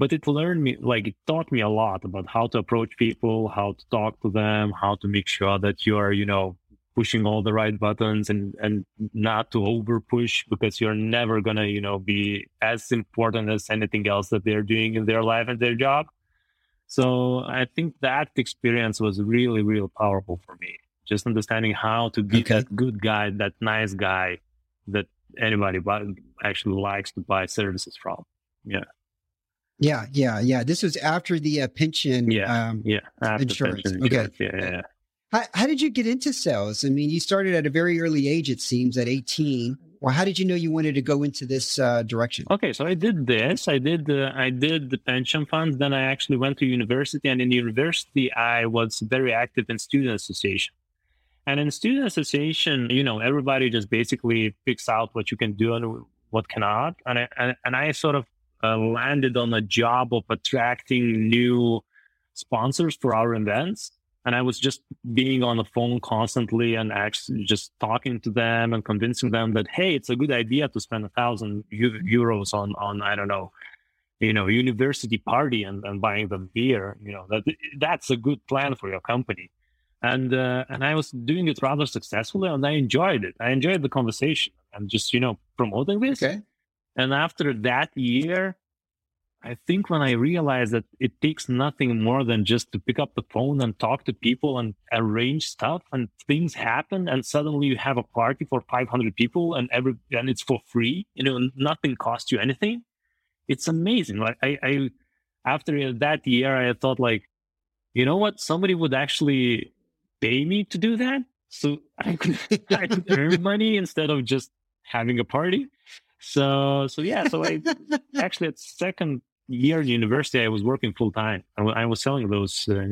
but 0.00 0.12
it 0.12 0.26
learned 0.26 0.62
me 0.62 0.76
like 0.80 1.06
it 1.08 1.16
taught 1.26 1.50
me 1.50 1.60
a 1.60 1.68
lot 1.68 2.04
about 2.04 2.26
how 2.28 2.46
to 2.48 2.58
approach 2.58 2.92
people 2.98 3.48
how 3.48 3.68
to 3.78 3.84
talk 3.90 4.20
to 4.22 4.30
them 4.30 4.72
how 4.80 4.94
to 4.96 5.08
make 5.08 5.28
sure 5.28 5.58
that 5.58 5.86
you 5.86 5.96
are 5.96 6.12
you 6.12 6.26
know 6.26 6.56
pushing 6.94 7.26
all 7.26 7.42
the 7.42 7.52
right 7.52 7.78
buttons 7.78 8.30
and 8.30 8.54
and 8.64 8.84
not 9.14 9.50
to 9.52 9.64
over 9.66 10.00
push 10.00 10.44
because 10.50 10.80
you're 10.80 10.94
never 11.16 11.40
gonna 11.40 11.64
you 11.76 11.80
know 11.80 11.98
be 11.98 12.46
as 12.62 12.92
important 12.92 13.50
as 13.50 13.68
anything 13.70 14.06
else 14.08 14.28
that 14.28 14.44
they're 14.44 14.62
doing 14.74 14.94
in 14.94 15.06
their 15.06 15.22
life 15.22 15.48
and 15.48 15.60
their 15.60 15.74
job. 15.74 16.06
So 16.86 17.06
i 17.60 17.66
think 17.74 17.94
that 18.00 18.28
experience 18.36 19.00
was 19.00 19.20
really 19.22 19.62
really 19.62 19.92
powerful 19.98 20.40
for 20.46 20.56
me. 20.60 20.72
Just 21.12 21.26
understanding 21.26 21.72
how 21.72 22.10
to 22.10 22.22
be 22.22 22.40
Okay. 22.40 22.54
that 22.54 22.74
good 22.74 22.96
guy 23.02 23.30
that 23.42 23.54
nice 23.60 23.94
guy 23.94 24.28
that 24.88 25.06
anybody 25.48 25.80
actually 26.44 26.80
likes 26.80 27.12
to 27.12 27.20
buy 27.20 27.46
services 27.46 27.96
from. 28.02 28.24
Yeah 28.64 28.84
Yeah, 29.78 30.06
yeah, 30.12 30.40
yeah. 30.40 30.64
This 30.64 30.82
was 30.82 30.96
after 30.96 31.38
the 31.38 31.62
uh, 31.62 31.68
pension. 31.68 32.30
Yeah, 32.30 32.68
um, 32.68 32.82
yeah, 32.84 33.00
insurance. 33.38 33.82
Okay. 33.86 34.28
Yeah, 34.38 34.50
yeah. 34.54 34.80
How, 35.32 35.42
how 35.54 35.66
did 35.66 35.80
you 35.80 35.90
get 35.90 36.06
into 36.06 36.32
sales? 36.32 36.84
I 36.84 36.88
mean, 36.88 37.10
you 37.10 37.20
started 37.20 37.54
at 37.54 37.66
a 37.66 37.70
very 37.70 38.00
early 38.00 38.28
age, 38.28 38.48
it 38.48 38.60
seems, 38.60 38.96
at 38.96 39.08
18. 39.08 39.76
Well, 40.00 40.14
how 40.14 40.24
did 40.24 40.38
you 40.38 40.44
know 40.44 40.54
you 40.54 40.70
wanted 40.70 40.94
to 40.94 41.02
go 41.02 41.22
into 41.22 41.46
this 41.46 41.78
uh, 41.78 42.02
direction? 42.04 42.46
Okay, 42.50 42.72
so 42.72 42.86
I 42.86 42.94
did 42.94 43.26
this. 43.26 43.66
I 43.66 43.78
did 43.78 44.10
uh, 44.10 44.32
I 44.34 44.50
did 44.50 44.90
the 44.90 44.98
pension 44.98 45.46
funds. 45.46 45.78
Then 45.78 45.92
I 45.92 46.02
actually 46.02 46.36
went 46.36 46.58
to 46.58 46.66
university, 46.66 47.28
and 47.28 47.40
in 47.40 47.50
university, 47.50 48.32
I 48.32 48.66
was 48.66 49.00
very 49.00 49.32
active 49.32 49.66
in 49.68 49.78
student 49.78 50.14
association. 50.14 50.74
And 51.46 51.60
in 51.60 51.70
student 51.70 52.06
association, 52.06 52.90
you 52.90 53.04
know, 53.04 53.20
everybody 53.20 53.70
just 53.70 53.88
basically 53.88 54.54
picks 54.64 54.88
out 54.88 55.10
what 55.14 55.30
you 55.30 55.36
can 55.36 55.52
do 55.52 55.74
and 55.74 56.04
what 56.30 56.48
cannot. 56.48 56.96
And 57.06 57.20
I, 57.20 57.28
and, 57.36 57.56
and 57.64 57.76
I 57.76 57.92
sort 57.92 58.16
of 58.16 58.26
uh, 58.62 58.76
landed 58.76 59.36
on 59.36 59.52
a 59.54 59.60
job 59.60 60.12
of 60.12 60.24
attracting 60.30 61.28
new 61.28 61.82
sponsors 62.34 62.96
for 62.96 63.14
our 63.14 63.34
events 63.34 63.92
and 64.26 64.34
I 64.34 64.42
was 64.42 64.58
just 64.58 64.82
being 65.14 65.44
on 65.44 65.56
the 65.56 65.64
phone 65.64 66.00
constantly 66.00 66.74
and 66.74 66.92
actually 66.92 67.44
just 67.44 67.70
talking 67.78 68.18
to 68.22 68.30
them 68.30 68.74
and 68.74 68.84
convincing 68.84 69.30
them 69.30 69.54
that 69.54 69.68
hey, 69.68 69.94
it's 69.94 70.10
a 70.10 70.16
good 70.16 70.32
idea 70.32 70.68
to 70.68 70.80
spend 70.80 71.04
a 71.06 71.08
thousand 71.10 71.64
euros 71.72 72.52
on 72.52 72.74
on 72.76 73.00
I 73.02 73.14
don't 73.14 73.28
know, 73.28 73.52
you 74.18 74.32
know, 74.32 74.48
university 74.48 75.18
party 75.18 75.62
and, 75.62 75.84
and 75.84 76.00
buying 76.00 76.26
them 76.26 76.50
beer. 76.52 76.96
You 77.00 77.12
know 77.12 77.26
that 77.30 77.44
that's 77.78 78.10
a 78.10 78.16
good 78.16 78.44
plan 78.48 78.74
for 78.74 78.90
your 78.90 79.00
company, 79.00 79.48
and 80.02 80.34
uh, 80.34 80.64
and 80.68 80.84
I 80.84 80.96
was 80.96 81.12
doing 81.12 81.46
it 81.46 81.60
rather 81.62 81.86
successfully 81.86 82.48
and 82.48 82.66
I 82.66 82.72
enjoyed 82.72 83.24
it. 83.24 83.36
I 83.38 83.50
enjoyed 83.50 83.80
the 83.80 83.88
conversation 83.88 84.52
and 84.74 84.90
just 84.90 85.14
you 85.14 85.20
know 85.20 85.38
promoting 85.56 86.00
this. 86.00 86.20
Okay. 86.20 86.40
And 86.96 87.12
after 87.12 87.52
that 87.52 87.90
year, 87.94 88.56
I 89.42 89.56
think 89.66 89.90
when 89.90 90.02
I 90.02 90.12
realized 90.12 90.72
that 90.72 90.84
it 90.98 91.20
takes 91.20 91.48
nothing 91.48 92.02
more 92.02 92.24
than 92.24 92.44
just 92.44 92.72
to 92.72 92.80
pick 92.80 92.98
up 92.98 93.14
the 93.14 93.22
phone 93.30 93.60
and 93.60 93.78
talk 93.78 94.04
to 94.04 94.12
people 94.12 94.58
and 94.58 94.74
arrange 94.92 95.46
stuff 95.46 95.82
and 95.92 96.08
things 96.26 96.54
happen 96.54 97.08
and 97.08 97.24
suddenly 97.24 97.68
you 97.68 97.76
have 97.76 97.96
a 97.96 98.02
party 98.02 98.44
for 98.44 98.62
500 98.62 99.14
people 99.14 99.54
and 99.54 99.68
every 99.70 99.94
and 100.10 100.28
it's 100.28 100.42
for 100.42 100.58
free 100.66 101.06
you 101.14 101.22
know 101.22 101.48
nothing 101.54 101.94
costs 101.96 102.32
you 102.32 102.40
anything. 102.40 102.82
It's 103.46 103.68
amazing 103.68 104.18
like 104.18 104.36
I, 104.42 104.58
I 104.62 104.90
after 105.44 105.92
that 105.92 106.26
year 106.26 106.56
I 106.56 106.72
thought 106.72 106.98
like 106.98 107.28
you 107.96 108.04
know 108.04 108.18
what? 108.18 108.40
Somebody 108.40 108.74
would 108.74 108.92
actually 108.92 109.72
pay 110.20 110.44
me 110.44 110.64
to 110.64 110.76
do 110.76 110.96
that? 110.98 111.22
So 111.48 111.78
I 111.98 112.16
could, 112.16 112.38
I 112.70 112.86
could 112.86 113.06
earn 113.10 113.40
money 113.52 113.78
instead 113.78 114.10
of 114.10 114.24
just 114.24 114.50
having 114.82 115.18
a 115.18 115.24
party 115.24 115.68
so 116.18 116.86
so 116.86 117.02
yeah 117.02 117.28
so 117.28 117.44
I 117.44 117.62
actually 118.16 118.48
at 118.48 118.58
second 118.58 119.22
year 119.48 119.80
in 119.80 119.88
university, 119.88 120.42
I 120.42 120.48
was 120.48 120.62
working 120.62 120.92
full 120.92 121.12
time. 121.12 121.44
I, 121.56 121.62
I, 121.62 121.86
was 121.86 122.02
selling 122.02 122.28
those, 122.28 122.68
uh, 122.68 122.82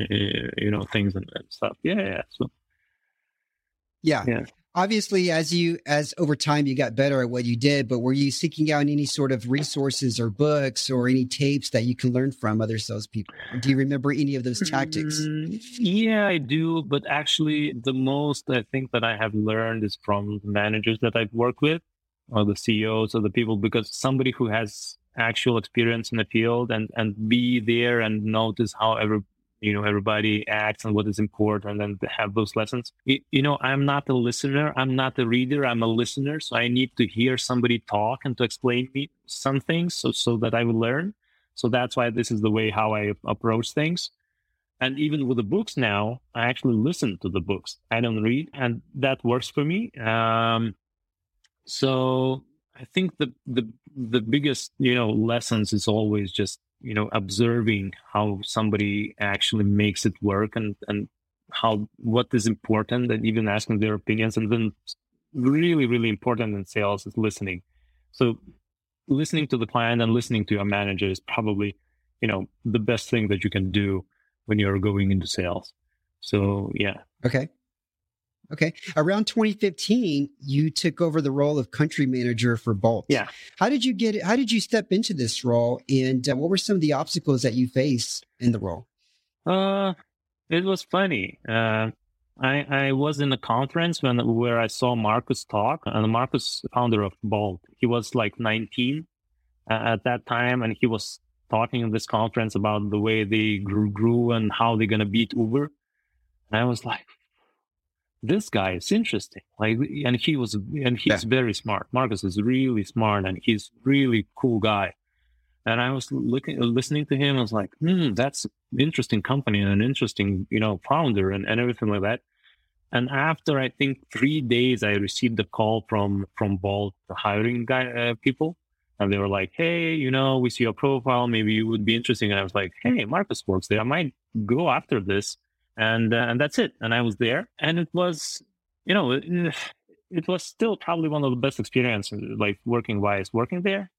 you 0.56 0.70
know, 0.70 0.82
things 0.92 1.14
and, 1.14 1.30
and, 1.34 1.44
stuff. 1.48 1.76
Yeah, 1.82 2.00
yeah. 2.00 2.22
So, 2.30 2.50
yeah. 4.02 4.24
yeah. 4.26 4.44
Obviously, 4.76 5.30
as 5.30 5.54
you 5.54 5.78
as 5.86 6.14
over 6.18 6.34
time 6.34 6.66
you 6.66 6.74
got 6.74 6.96
better 6.96 7.22
at 7.22 7.30
what 7.30 7.44
you 7.44 7.56
did, 7.56 7.86
but 7.86 8.00
were 8.00 8.12
you 8.12 8.32
seeking 8.32 8.72
out 8.72 8.80
any 8.80 9.04
sort 9.04 9.30
of 9.30 9.48
resources 9.48 10.18
or 10.18 10.30
books 10.30 10.90
or 10.90 11.08
any 11.08 11.24
tapes 11.24 11.70
that 11.70 11.84
you 11.84 11.94
can 11.94 12.12
learn 12.12 12.32
from 12.32 12.60
other 12.60 12.78
salespeople? 12.78 13.32
Do 13.60 13.70
you 13.70 13.76
remember 13.76 14.10
any 14.10 14.34
of 14.34 14.42
those 14.42 14.68
tactics? 14.68 15.20
Mm, 15.20 15.62
yeah, 15.78 16.26
I 16.26 16.38
do. 16.38 16.82
But 16.82 17.04
actually, 17.08 17.72
the 17.72 17.92
most 17.92 18.50
I 18.50 18.64
think 18.72 18.90
that 18.90 19.04
I 19.04 19.16
have 19.16 19.32
learned 19.32 19.84
is 19.84 19.96
from 20.02 20.40
managers 20.42 20.98
that 21.02 21.14
I've 21.14 21.32
worked 21.32 21.62
with, 21.62 21.80
or 22.30 22.44
the 22.44 22.56
CEOs 22.56 23.14
or 23.14 23.20
the 23.20 23.30
people, 23.30 23.56
because 23.56 23.94
somebody 23.94 24.32
who 24.32 24.46
has 24.48 24.96
actual 25.16 25.58
experience 25.58 26.10
in 26.10 26.18
the 26.18 26.24
field 26.24 26.70
and 26.70 26.90
and 26.96 27.28
be 27.28 27.60
there 27.60 28.00
and 28.00 28.24
notice 28.24 28.74
how 28.78 28.94
every 28.96 29.20
you 29.60 29.72
know 29.72 29.84
everybody 29.84 30.46
acts 30.48 30.84
and 30.84 30.94
what 30.94 31.06
is 31.06 31.18
important 31.18 31.80
and 31.80 31.98
have 32.08 32.34
those 32.34 32.54
lessons. 32.56 32.92
You, 33.04 33.20
you 33.30 33.42
know 33.42 33.56
i'm 33.60 33.84
not 33.84 34.08
a 34.08 34.14
listener. 34.14 34.72
I'm 34.76 34.94
not 34.94 35.18
a 35.18 35.26
reader. 35.26 35.64
I'm 35.66 35.82
a 35.82 35.86
listener. 35.86 36.40
So 36.40 36.56
i 36.56 36.68
need 36.68 36.90
to 36.96 37.06
hear 37.06 37.38
somebody 37.38 37.78
talk 37.78 38.20
and 38.24 38.36
to 38.38 38.44
explain 38.44 38.88
me 38.94 39.10
some 39.26 39.60
things 39.60 39.94
so 39.94 40.12
so 40.12 40.36
that 40.38 40.54
i 40.54 40.64
will 40.64 40.78
learn. 40.78 41.14
So 41.54 41.68
that's 41.68 41.96
why 41.96 42.10
this 42.10 42.30
is 42.30 42.40
the 42.40 42.50
way 42.50 42.70
how 42.70 42.94
i 42.94 43.12
approach 43.26 43.72
things. 43.72 44.10
And 44.80 44.98
even 44.98 45.28
with 45.28 45.38
the 45.38 45.48
books 45.56 45.76
now 45.76 46.20
i 46.34 46.46
actually 46.46 46.74
listen 46.74 47.18
to 47.22 47.28
the 47.28 47.40
books. 47.40 47.78
I 47.90 48.00
don't 48.00 48.22
read 48.22 48.50
and 48.52 48.82
that 48.96 49.24
works 49.24 49.48
for 49.48 49.64
me. 49.64 49.92
Um, 49.92 50.74
so 51.66 52.44
I 52.76 52.84
think 52.92 53.16
the 53.18 53.32
the 53.46 53.68
the 53.96 54.20
biggest 54.20 54.72
you 54.78 54.94
know 54.94 55.10
lessons 55.10 55.72
is 55.72 55.88
always 55.88 56.32
just 56.32 56.60
you 56.80 56.94
know 56.94 57.08
observing 57.12 57.92
how 58.12 58.40
somebody 58.42 59.14
actually 59.18 59.64
makes 59.64 60.04
it 60.04 60.14
work 60.20 60.56
and 60.56 60.76
and 60.88 61.08
how 61.52 61.88
what 61.96 62.26
is 62.32 62.46
important 62.46 63.10
and 63.10 63.24
even 63.24 63.48
asking 63.48 63.78
their 63.78 63.94
opinions 63.94 64.36
and 64.36 64.50
then 64.50 64.72
really 65.32 65.86
really 65.86 66.08
important 66.08 66.54
in 66.54 66.64
sales 66.64 67.06
is 67.06 67.16
listening. 67.16 67.62
So 68.12 68.38
listening 69.08 69.46
to 69.48 69.56
the 69.56 69.66
client 69.66 70.02
and 70.02 70.12
listening 70.12 70.44
to 70.46 70.54
your 70.54 70.64
manager 70.64 71.08
is 71.08 71.20
probably 71.20 71.76
you 72.20 72.28
know 72.28 72.46
the 72.64 72.78
best 72.78 73.08
thing 73.08 73.28
that 73.28 73.44
you 73.44 73.50
can 73.50 73.70
do 73.70 74.04
when 74.46 74.58
you're 74.58 74.78
going 74.78 75.10
into 75.10 75.26
sales. 75.26 75.72
So 76.20 76.72
yeah. 76.74 76.98
Okay 77.24 77.48
Okay. 78.52 78.74
Around 78.96 79.26
2015, 79.26 80.28
you 80.40 80.70
took 80.70 81.00
over 81.00 81.20
the 81.20 81.30
role 81.30 81.58
of 81.58 81.70
country 81.70 82.06
manager 82.06 82.56
for 82.56 82.74
Bolt. 82.74 83.06
Yeah. 83.08 83.28
How 83.58 83.68
did 83.68 83.84
you 83.84 83.92
get 83.92 84.14
it? 84.14 84.22
How 84.22 84.36
did 84.36 84.52
you 84.52 84.60
step 84.60 84.88
into 84.90 85.14
this 85.14 85.44
role? 85.44 85.80
And 85.88 86.28
uh, 86.28 86.36
what 86.36 86.50
were 86.50 86.56
some 86.56 86.76
of 86.76 86.80
the 86.80 86.92
obstacles 86.92 87.42
that 87.42 87.54
you 87.54 87.68
faced 87.68 88.26
in 88.38 88.52
the 88.52 88.58
role? 88.58 88.86
Uh, 89.46 89.94
it 90.50 90.64
was 90.64 90.82
funny. 90.82 91.38
Uh, 91.48 91.90
I, 92.40 92.66
I 92.68 92.92
was 92.92 93.20
in 93.20 93.32
a 93.32 93.38
conference 93.38 94.02
when 94.02 94.18
where 94.34 94.58
I 94.58 94.66
saw 94.66 94.94
Marcus 94.94 95.44
talk, 95.44 95.82
and 95.86 96.10
Marcus, 96.10 96.64
founder 96.72 97.02
of 97.02 97.14
Bolt, 97.22 97.60
he 97.76 97.86
was 97.86 98.14
like 98.14 98.40
19 98.40 99.06
uh, 99.70 99.72
at 99.72 100.04
that 100.04 100.26
time, 100.26 100.62
and 100.62 100.76
he 100.78 100.86
was 100.86 101.20
talking 101.50 101.82
in 101.82 101.92
this 101.92 102.06
conference 102.06 102.54
about 102.54 102.90
the 102.90 102.98
way 102.98 103.22
they 103.24 103.58
grew, 103.58 103.90
grew 103.90 104.32
and 104.32 104.50
how 104.52 104.76
they're 104.76 104.88
gonna 104.88 105.04
beat 105.04 105.32
Uber. 105.34 105.70
And 106.50 106.60
I 106.60 106.64
was 106.64 106.84
like, 106.84 107.06
this 108.26 108.48
guy 108.48 108.72
is 108.72 108.90
interesting. 108.90 109.42
Like, 109.58 109.78
and 110.04 110.16
he 110.16 110.36
was, 110.36 110.54
and 110.54 110.98
he's 110.98 111.24
yeah. 111.24 111.28
very 111.28 111.54
smart. 111.54 111.88
Marcus 111.92 112.24
is 112.24 112.40
really 112.40 112.84
smart 112.84 113.26
and 113.26 113.38
he's 113.42 113.70
really 113.84 114.26
cool 114.34 114.60
guy. 114.60 114.94
And 115.66 115.80
I 115.80 115.90
was 115.92 116.10
looking, 116.10 116.60
listening 116.60 117.06
to 117.06 117.16
him. 117.16 117.36
I 117.38 117.40
was 117.40 117.52
like, 117.52 117.70
hmm, 117.80 118.14
that's 118.14 118.46
interesting 118.78 119.22
company 119.22 119.60
and 119.60 119.70
an 119.70 119.82
interesting, 119.82 120.46
you 120.50 120.60
know, 120.60 120.80
founder 120.88 121.30
and, 121.30 121.46
and 121.46 121.60
everything 121.60 121.88
like 121.88 122.02
that. 122.02 122.20
And 122.92 123.10
after 123.10 123.58
I 123.58 123.70
think 123.70 123.98
three 124.12 124.40
days, 124.40 124.82
I 124.82 124.92
received 124.92 125.40
a 125.40 125.44
call 125.44 125.84
from 125.88 126.26
from 126.38 126.58
Bolt, 126.58 126.94
the 127.08 127.14
hiring 127.14 127.64
guy 127.64 127.86
uh, 127.86 128.14
people, 128.22 128.56
and 129.00 129.12
they 129.12 129.18
were 129.18 129.26
like, 129.26 129.50
"Hey, 129.52 129.94
you 129.94 130.12
know, 130.12 130.38
we 130.38 130.48
see 130.48 130.62
your 130.62 130.74
profile. 130.74 131.26
Maybe 131.26 131.54
you 131.54 131.66
would 131.66 131.84
be 131.84 131.96
interesting." 131.96 132.30
And 132.30 132.38
I 132.38 132.44
was 132.44 132.54
like, 132.54 132.72
"Hey, 132.84 133.04
Marcus 133.04 133.42
works 133.48 133.66
there. 133.66 133.80
I 133.80 133.82
might 133.82 134.14
go 134.46 134.70
after 134.70 135.00
this." 135.00 135.36
And 135.76 136.12
uh, 136.12 136.26
and 136.28 136.40
that's 136.40 136.58
it. 136.58 136.72
And 136.80 136.94
I 136.94 137.02
was 137.02 137.16
there, 137.16 137.48
and 137.58 137.78
it 137.78 137.88
was, 137.92 138.42
you 138.84 138.94
know, 138.94 139.12
it, 139.12 139.24
it 140.10 140.28
was 140.28 140.42
still 140.42 140.76
probably 140.76 141.08
one 141.08 141.24
of 141.24 141.30
the 141.30 141.36
best 141.36 141.58
experiences, 141.58 142.20
like 142.38 142.60
working 142.64 143.00
wise, 143.00 143.32
working 143.32 143.62
there. 143.62 143.90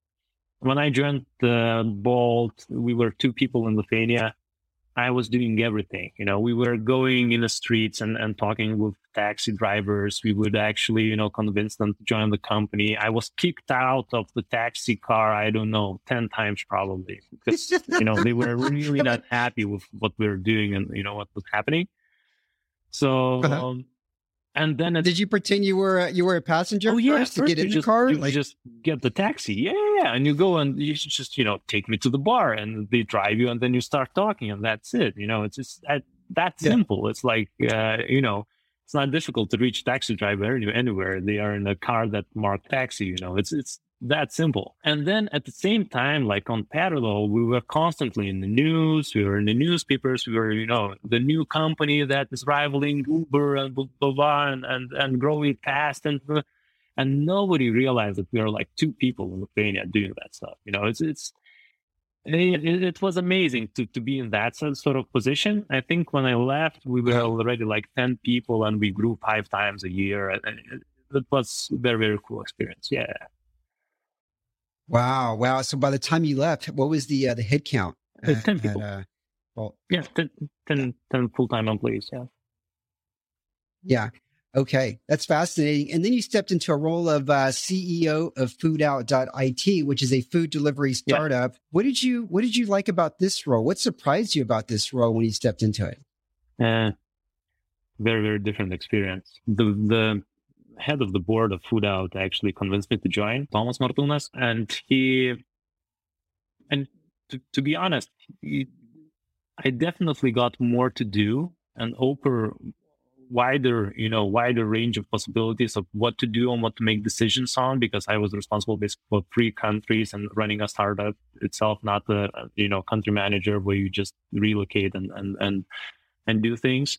When 0.59 0.77
I 0.77 0.89
joined 0.89 1.25
the 1.41 1.83
Bolt, 1.85 2.65
we 2.69 2.93
were 2.93 3.11
two 3.11 3.33
people 3.33 3.67
in 3.67 3.75
Lithuania, 3.75 4.35
I 4.97 5.11
was 5.11 5.27
doing 5.27 5.61
everything. 5.61 6.11
You 6.17 6.25
know, 6.25 6.39
we 6.39 6.53
were 6.53 6.77
going 6.77 7.33
in 7.33 7.41
the 7.41 7.49
streets 7.49 7.99
and, 7.99 8.15
and 8.15 8.37
talking 8.37 8.77
with 8.77 8.95
taxi 9.13 9.51
drivers. 9.51 10.21
We 10.23 10.31
would 10.31 10.55
actually, 10.55 11.03
you 11.03 11.17
know, 11.17 11.29
convince 11.29 11.75
them 11.75 11.93
to 11.95 12.03
join 12.03 12.29
the 12.29 12.37
company. 12.37 12.95
I 12.95 13.09
was 13.09 13.29
kicked 13.35 13.71
out 13.71 14.07
of 14.13 14.27
the 14.35 14.43
taxi 14.43 14.95
car, 14.95 15.33
I 15.33 15.49
don't 15.49 15.69
know, 15.69 15.99
10 16.05 16.29
times 16.29 16.63
probably 16.67 17.19
because, 17.31 17.71
you 17.71 18.05
know, 18.05 18.15
they 18.23 18.31
were 18.31 18.55
really 18.55 19.01
not 19.01 19.23
happy 19.29 19.65
with 19.65 19.83
what 19.99 20.13
we 20.17 20.27
were 20.27 20.37
doing 20.37 20.75
and, 20.75 20.89
you 20.93 21.03
know, 21.03 21.15
what 21.15 21.27
was 21.35 21.43
happening. 21.51 21.87
So, 22.91 23.39
uh-huh. 23.43 23.67
um, 23.67 23.85
and 24.55 24.77
then 24.77 24.93
did 24.93 25.19
you 25.19 25.27
pretend 25.27 25.65
you 25.65 25.75
were 25.77 26.07
you 26.09 26.25
were 26.25 26.35
a 26.35 26.41
passenger 26.41 26.91
oh, 26.91 26.97
yeah, 26.97 27.17
first 27.17 27.35
to 27.35 27.45
get 27.45 27.59
in 27.59 27.69
just, 27.69 27.85
the 27.85 27.91
car? 27.91 28.09
You 28.09 28.17
like... 28.17 28.33
just 28.33 28.55
get 28.81 29.01
the 29.01 29.09
taxi, 29.09 29.53
yeah, 29.53 29.73
yeah, 29.97 30.13
and 30.13 30.25
you 30.25 30.33
go 30.33 30.57
and 30.57 30.81
you 30.81 30.93
just 30.93 31.37
you 31.37 31.43
know 31.43 31.59
take 31.67 31.89
me 31.89 31.97
to 31.97 32.09
the 32.09 32.17
bar, 32.17 32.53
and 32.53 32.89
they 32.89 33.03
drive 33.03 33.37
you, 33.37 33.49
and 33.49 33.59
then 33.59 33.73
you 33.73 33.81
start 33.81 34.09
talking, 34.15 34.49
and 34.51 34.63
that's 34.63 34.93
it. 34.93 35.15
You 35.17 35.27
know, 35.27 35.43
it's 35.43 35.57
just 35.57 35.83
that 35.87 36.03
that 36.31 36.55
yeah. 36.61 36.71
simple. 36.71 37.07
It's 37.09 37.23
like 37.23 37.49
uh, 37.69 37.97
you 38.07 38.21
know, 38.21 38.47
it's 38.85 38.93
not 38.93 39.11
difficult 39.11 39.49
to 39.51 39.57
reach 39.57 39.83
taxi 39.83 40.15
driver 40.15 40.55
anywhere. 40.55 41.19
They 41.19 41.39
are 41.39 41.53
in 41.53 41.67
a 41.67 41.75
car 41.75 42.07
that 42.07 42.25
marked 42.33 42.69
taxi. 42.69 43.05
You 43.05 43.17
know, 43.19 43.37
it's 43.37 43.51
it's 43.51 43.79
that 44.01 44.31
simple. 44.31 44.75
And 44.83 45.07
then 45.07 45.29
at 45.31 45.45
the 45.45 45.51
same 45.51 45.85
time, 45.85 46.25
like 46.25 46.49
on 46.49 46.65
parallel, 46.65 47.29
we 47.29 47.43
were 47.43 47.61
constantly 47.61 48.29
in 48.29 48.41
the 48.41 48.47
news. 48.47 49.13
We 49.15 49.23
were 49.23 49.37
in 49.37 49.45
the 49.45 49.53
newspapers. 49.53 50.27
We 50.27 50.33
were, 50.33 50.51
you 50.51 50.65
know, 50.65 50.95
the 51.03 51.19
new 51.19 51.45
company 51.45 52.03
that 52.03 52.27
is 52.31 52.45
rivaling 52.45 53.05
Uber 53.07 53.55
and 53.55 53.73
blah, 53.73 53.85
blah, 53.99 54.11
blah 54.11 54.47
and, 54.47 54.65
and, 54.65 54.91
and 54.93 55.19
growing 55.19 55.57
fast. 55.63 56.05
And, 56.05 56.21
and 56.97 57.25
nobody 57.25 57.69
realized 57.69 58.17
that 58.17 58.27
we 58.31 58.39
are 58.39 58.49
like 58.49 58.69
two 58.75 58.91
people 58.91 59.33
in 59.33 59.41
Lithuania 59.41 59.85
doing 59.85 60.13
that 60.21 60.35
stuff. 60.35 60.57
You 60.65 60.71
know, 60.73 60.85
it's, 60.85 61.01
it's, 61.01 61.33
it, 62.25 62.83
it, 62.83 63.01
was 63.01 63.17
amazing 63.17 63.69
to, 63.75 63.85
to 63.87 64.01
be 64.01 64.19
in 64.19 64.31
that 64.31 64.55
sort 64.55 64.95
of 64.95 65.11
position. 65.11 65.65
I 65.69 65.81
think 65.81 66.11
when 66.11 66.25
I 66.25 66.35
left, 66.35 66.85
we 66.85 67.01
were 67.01 67.21
already 67.21 67.63
like 67.65 67.85
10 67.97 68.19
people 68.23 68.65
and 68.65 68.79
we 68.79 68.91
grew 68.91 69.17
five 69.21 69.47
times 69.47 69.83
a 69.83 69.91
year. 69.91 70.31
It, 70.31 70.41
it 71.13 71.25
was 71.31 71.69
very, 71.71 71.99
very 71.99 72.19
cool 72.27 72.41
experience. 72.41 72.89
Yeah. 72.91 73.13
Wow. 74.87 75.35
Wow. 75.35 75.61
So 75.61 75.77
by 75.77 75.89
the 75.89 75.99
time 75.99 76.23
you 76.23 76.37
left, 76.37 76.67
what 76.67 76.89
was 76.89 77.07
the, 77.07 77.29
uh, 77.29 77.33
the 77.33 77.43
head 77.43 77.65
count? 77.65 77.95
10 78.23 78.59
people. 78.59 78.81
At, 78.83 78.99
uh, 78.99 79.03
well, 79.55 79.77
yeah, 79.89 80.03
10, 80.15 80.29
10, 80.67 80.93
10 81.11 81.29
full-time 81.29 81.67
employees. 81.67 82.09
Yeah. 82.11 82.25
Yeah. 83.83 84.09
Okay, 84.55 84.99
that's 85.09 85.25
fascinating. 85.25 85.91
And 85.91 86.03
then 86.03 86.13
you 86.13 86.21
stepped 86.21 86.49
into 86.49 86.71
a 86.71 86.77
role 86.77 87.09
of 87.09 87.29
uh, 87.29 87.47
CEO 87.47 88.31
of 88.37 88.53
FoodOut.it, 88.57 89.85
which 89.85 90.01
is 90.01 90.13
a 90.13 90.21
food 90.21 90.49
delivery 90.49 90.93
startup. 90.93 91.51
Yeah. 91.53 91.59
What 91.71 91.83
did 91.83 92.01
you 92.01 92.23
What 92.23 92.41
did 92.41 92.55
you 92.55 92.65
like 92.65 92.87
about 92.87 93.19
this 93.19 93.45
role? 93.45 93.65
What 93.65 93.79
surprised 93.79 94.33
you 94.33 94.41
about 94.41 94.69
this 94.69 94.93
role 94.93 95.13
when 95.13 95.25
you 95.25 95.33
stepped 95.33 95.61
into 95.61 95.85
it? 95.85 95.99
Uh, 96.57 96.91
very 97.99 98.21
very 98.21 98.39
different 98.39 98.71
experience. 98.71 99.29
The 99.45 99.65
the 99.65 100.23
head 100.77 101.01
of 101.01 101.13
the 101.13 101.19
board 101.19 101.51
of 101.51 101.63
Food 101.63 101.85
Out 101.85 102.15
actually 102.15 102.51
convinced 102.51 102.89
me 102.89 102.97
to 102.97 103.09
join, 103.09 103.47
Thomas 103.51 103.77
Martunas, 103.77 104.29
and 104.33 104.71
he 104.87 105.33
and 106.69 106.87
to, 107.29 107.41
to 107.53 107.61
be 107.61 107.75
honest, 107.75 108.09
he, 108.41 108.67
I 109.63 109.69
definitely 109.69 110.31
got 110.31 110.59
more 110.59 110.89
to 110.91 111.03
do 111.03 111.53
and 111.75 111.95
open 111.97 112.73
wider, 113.29 113.93
you 113.95 114.09
know, 114.09 114.25
wider 114.25 114.65
range 114.65 114.97
of 114.97 115.09
possibilities 115.09 115.75
of 115.75 115.85
what 115.93 116.17
to 116.19 116.27
do 116.27 116.51
and 116.51 116.61
what 116.61 116.75
to 116.75 116.83
make 116.83 117.03
decisions 117.03 117.57
on 117.57 117.79
because 117.79 118.05
I 118.07 118.17
was 118.17 118.33
responsible 118.33 118.77
basically 118.77 119.05
for 119.09 119.25
three 119.33 119.51
countries 119.51 120.13
and 120.13 120.29
running 120.35 120.61
a 120.61 120.67
startup 120.67 121.15
itself, 121.41 121.79
not 121.83 122.05
the 122.07 122.29
you 122.55 122.69
know, 122.69 122.81
country 122.81 123.13
manager 123.13 123.59
where 123.59 123.75
you 123.75 123.89
just 123.89 124.13
relocate 124.31 124.95
and, 124.95 125.11
and, 125.15 125.35
and, 125.39 125.65
and 126.27 126.41
do 126.41 126.55
things. 126.55 126.97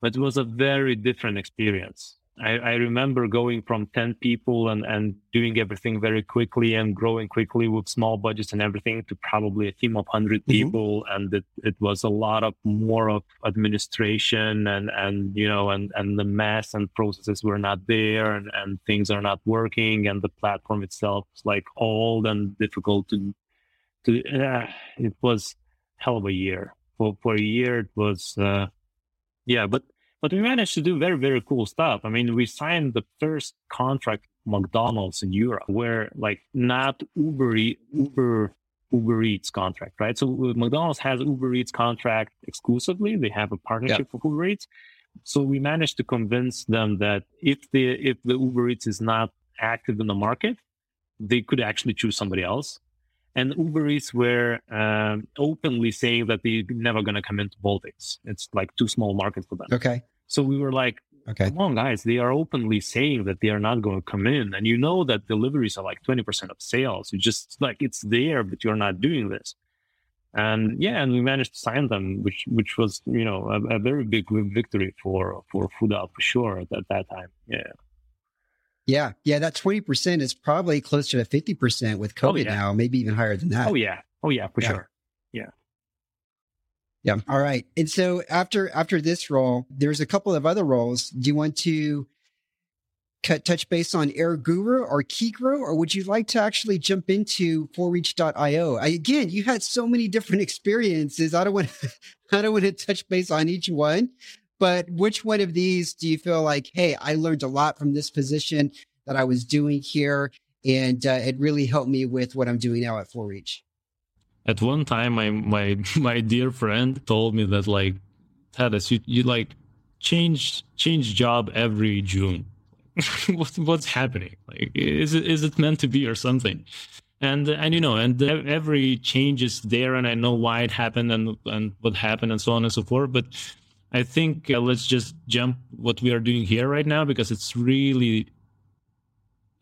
But 0.00 0.16
it 0.16 0.20
was 0.20 0.36
a 0.36 0.44
very 0.44 0.96
different 0.96 1.38
experience. 1.38 2.18
I, 2.42 2.50
I, 2.58 2.72
remember 2.72 3.28
going 3.28 3.62
from 3.62 3.86
10 3.94 4.14
people 4.14 4.68
and, 4.68 4.84
and 4.84 5.14
doing 5.32 5.56
everything 5.58 6.00
very 6.00 6.22
quickly 6.22 6.74
and 6.74 6.94
growing 6.94 7.28
quickly 7.28 7.68
with 7.68 7.88
small 7.88 8.16
budgets 8.16 8.52
and 8.52 8.60
everything 8.60 9.04
to 9.04 9.16
probably 9.16 9.68
a 9.68 9.72
team 9.72 9.96
of 9.96 10.06
100 10.10 10.40
mm-hmm. 10.40 10.50
people. 10.50 11.04
And 11.08 11.32
it, 11.32 11.44
it 11.58 11.76
was 11.78 12.02
a 12.02 12.08
lot 12.08 12.42
of 12.42 12.54
more 12.64 13.08
of 13.08 13.22
administration 13.46 14.66
and, 14.66 14.90
and, 14.90 15.36
you 15.36 15.48
know, 15.48 15.70
and, 15.70 15.92
and 15.94 16.18
the 16.18 16.24
mess 16.24 16.74
and 16.74 16.92
processes 16.94 17.44
were 17.44 17.58
not 17.58 17.86
there 17.86 18.34
and, 18.34 18.50
and 18.52 18.80
things 18.84 19.10
are 19.10 19.22
not 19.22 19.40
working. 19.44 20.08
And 20.08 20.20
the 20.20 20.28
platform 20.28 20.82
itself 20.82 21.28
is 21.36 21.42
like 21.44 21.64
old 21.76 22.26
and 22.26 22.58
difficult 22.58 23.08
to, 23.10 23.32
to, 24.06 24.44
uh, 24.44 24.66
it 24.98 25.14
was 25.22 25.54
hell 25.98 26.16
of 26.16 26.26
a 26.26 26.32
year. 26.32 26.74
For, 26.98 27.16
for 27.22 27.34
a 27.34 27.40
year, 27.40 27.78
it 27.80 27.90
was, 27.94 28.34
uh, 28.38 28.66
yeah, 29.46 29.66
but 29.68 29.84
but 30.24 30.32
we 30.32 30.40
managed 30.40 30.72
to 30.72 30.80
do 30.80 30.98
very, 30.98 31.18
very 31.18 31.42
cool 31.42 31.66
stuff. 31.66 32.00
I 32.02 32.08
mean, 32.08 32.34
we 32.34 32.46
signed 32.46 32.94
the 32.94 33.04
first 33.20 33.52
contract 33.68 34.24
McDonald's 34.46 35.22
in 35.22 35.34
Europe, 35.34 35.64
where 35.66 36.10
like 36.14 36.40
not 36.54 37.02
Uber 37.14 37.54
Uber 37.92 38.54
Uber 38.90 39.22
Eats 39.22 39.50
contract, 39.50 40.00
right? 40.00 40.16
So 40.16 40.26
uh, 40.28 40.54
McDonald's 40.56 41.00
has 41.00 41.20
Uber 41.20 41.52
Eats 41.52 41.70
contract 41.70 42.32
exclusively. 42.44 43.16
They 43.16 43.28
have 43.28 43.52
a 43.52 43.58
partnership 43.58 44.08
with 44.14 44.22
Uber 44.24 44.46
Eats. 44.46 44.66
So 45.24 45.42
we 45.42 45.58
managed 45.58 45.98
to 45.98 46.04
convince 46.04 46.64
them 46.64 46.96
that 47.00 47.24
if 47.42 47.58
the 47.72 47.84
if 48.10 48.16
the 48.24 48.38
Uber 48.38 48.70
Eats 48.70 48.86
is 48.86 49.02
not 49.02 49.28
active 49.60 50.00
in 50.00 50.06
the 50.06 50.14
market, 50.14 50.56
they 51.20 51.42
could 51.42 51.60
actually 51.60 51.92
choose 51.92 52.16
somebody 52.16 52.42
else. 52.42 52.80
And 53.36 53.54
Uber 53.58 53.88
Eats 53.88 54.14
were 54.14 54.60
um, 54.70 55.28
openly 55.36 55.90
saying 55.90 56.28
that 56.28 56.40
they're 56.42 56.62
never 56.70 57.02
going 57.02 57.16
to 57.16 57.26
come 57.28 57.40
into 57.40 57.58
Baltics. 57.58 58.20
It's 58.24 58.48
like 58.54 58.74
too 58.76 58.88
small 58.88 59.12
market 59.12 59.44
for 59.50 59.56
them. 59.56 59.68
Okay. 59.70 60.02
So 60.26 60.42
we 60.42 60.58
were 60.58 60.72
like, 60.72 61.00
okay, 61.28 61.48
come 61.48 61.58
on, 61.58 61.74
guys, 61.74 62.02
they 62.02 62.18
are 62.18 62.32
openly 62.32 62.80
saying 62.80 63.24
that 63.24 63.40
they 63.40 63.48
are 63.48 63.60
not 63.60 63.82
going 63.82 64.02
to 64.02 64.10
come 64.10 64.26
in. 64.26 64.54
And 64.54 64.66
you 64.66 64.76
know 64.76 65.04
that 65.04 65.26
deliveries 65.26 65.76
are 65.76 65.84
like 65.84 66.02
20% 66.02 66.50
of 66.50 66.56
sales. 66.58 67.12
You 67.12 67.18
just 67.18 67.56
like 67.60 67.78
it's 67.80 68.00
there, 68.02 68.42
but 68.42 68.64
you're 68.64 68.76
not 68.76 69.00
doing 69.00 69.28
this. 69.28 69.54
And 70.36 70.82
yeah, 70.82 71.00
and 71.00 71.12
we 71.12 71.20
managed 71.20 71.54
to 71.54 71.60
sign 71.60 71.86
them, 71.88 72.22
which 72.24 72.44
which 72.48 72.76
was, 72.76 73.00
you 73.06 73.24
know, 73.24 73.48
a, 73.50 73.76
a 73.76 73.78
very 73.78 74.04
big 74.04 74.24
victory 74.30 74.92
for 75.00 75.44
for 75.52 75.68
FoodOut 75.80 76.10
for 76.12 76.20
sure 76.20 76.58
at 76.60 76.68
that 76.70 77.08
time. 77.08 77.28
Yeah. 77.46 77.70
Yeah. 78.86 79.12
Yeah. 79.24 79.38
That 79.38 79.54
20% 79.54 80.20
is 80.20 80.34
probably 80.34 80.80
closer 80.80 81.22
to 81.22 81.28
50% 81.28 81.98
with 81.98 82.12
oh, 82.16 82.28
COVID 82.28 82.32
oh, 82.32 82.36
yeah. 82.36 82.54
now, 82.54 82.72
maybe 82.72 82.98
even 82.98 83.14
higher 83.14 83.36
than 83.36 83.50
that. 83.50 83.68
Oh, 83.68 83.74
yeah. 83.74 84.00
Oh, 84.22 84.30
yeah, 84.30 84.48
for 84.48 84.60
yeah. 84.60 84.68
sure. 84.68 84.90
Yeah. 87.04 87.18
All 87.28 87.38
right. 87.38 87.66
And 87.76 87.88
so 87.88 88.22
after 88.30 88.70
after 88.70 89.00
this 89.00 89.30
role, 89.30 89.66
there's 89.70 90.00
a 90.00 90.06
couple 90.06 90.34
of 90.34 90.46
other 90.46 90.64
roles. 90.64 91.10
Do 91.10 91.28
you 91.28 91.34
want 91.34 91.56
to 91.58 92.06
cut 93.22 93.44
touch 93.44 93.68
base 93.68 93.94
on 93.94 94.10
Air 94.14 94.36
Guru 94.36 94.82
or 94.82 95.02
Keygrow, 95.02 95.58
or 95.58 95.74
would 95.74 95.94
you 95.94 96.04
like 96.04 96.26
to 96.28 96.40
actually 96.40 96.78
jump 96.78 97.10
into 97.10 97.68
FullReach.io? 97.68 98.76
I, 98.76 98.86
again, 98.88 99.30
you 99.30 99.44
had 99.44 99.62
so 99.62 99.86
many 99.86 100.08
different 100.08 100.42
experiences. 100.48 101.34
I 101.34 101.44
don't 101.44 101.54
want 101.54 101.68
to, 101.68 101.90
I 102.32 102.42
don't 102.42 102.52
want 102.52 102.64
to 102.64 102.72
touch 102.72 103.08
base 103.08 103.30
on 103.30 103.48
each 103.48 103.68
one, 103.68 104.10
but 104.58 104.88
which 104.90 105.24
one 105.24 105.40
of 105.40 105.54
these 105.54 105.94
do 105.94 106.08
you 106.08 106.18
feel 106.18 106.42
like, 106.42 106.70
hey, 106.72 106.96
I 107.00 107.14
learned 107.14 107.42
a 107.42 107.48
lot 107.48 107.78
from 107.78 107.94
this 107.94 108.10
position 108.10 108.72
that 109.06 109.16
I 109.16 109.24
was 109.24 109.44
doing 109.44 109.82
here, 109.82 110.30
and 110.64 111.04
uh, 111.04 111.12
it 111.12 111.38
really 111.38 111.66
helped 111.66 111.90
me 111.90 112.06
with 112.06 112.34
what 112.34 112.48
I'm 112.48 112.58
doing 112.58 112.82
now 112.82 112.98
at 112.98 113.10
ForReach? 113.10 113.60
At 114.46 114.60
one 114.60 114.84
time 114.84 115.12
my 115.14 115.30
my 115.30 115.76
my 115.96 116.20
dear 116.20 116.50
friend 116.50 117.04
told 117.06 117.34
me 117.34 117.44
that 117.44 117.66
like 117.66 117.94
Tadas, 118.52 118.90
you, 118.90 119.00
you 119.06 119.22
like 119.22 119.56
change 119.98 120.64
change 120.76 121.14
job 121.14 121.50
every 121.54 122.02
June. 122.02 122.46
what, 123.28 123.56
what's 123.58 123.86
happening? 123.86 124.36
Like 124.48 124.70
is 124.74 125.14
it 125.14 125.26
is 125.26 125.42
it 125.42 125.58
meant 125.58 125.80
to 125.80 125.88
be 125.88 126.06
or 126.06 126.14
something? 126.14 126.64
And 127.20 127.48
and 127.48 127.74
you 127.74 127.80
know, 127.80 127.96
and 127.96 128.20
every 128.22 128.98
change 128.98 129.42
is 129.42 129.62
there, 129.62 129.94
and 129.94 130.06
I 130.06 130.14
know 130.14 130.34
why 130.34 130.62
it 130.62 130.70
happened 130.70 131.10
and 131.10 131.36
and 131.46 131.72
what 131.80 131.94
happened 131.94 132.32
and 132.32 132.40
so 132.40 132.52
on 132.52 132.64
and 132.64 132.72
so 132.72 132.82
forth. 132.82 133.12
But 133.12 133.26
I 133.92 134.02
think 134.02 134.50
uh, 134.50 134.60
let's 134.60 134.86
just 134.86 135.14
jump 135.28 135.56
what 135.76 136.02
we 136.02 136.12
are 136.12 136.20
doing 136.20 136.42
here 136.44 136.68
right 136.68 136.86
now 136.86 137.04
because 137.04 137.30
it's 137.30 137.56
really 137.56 138.28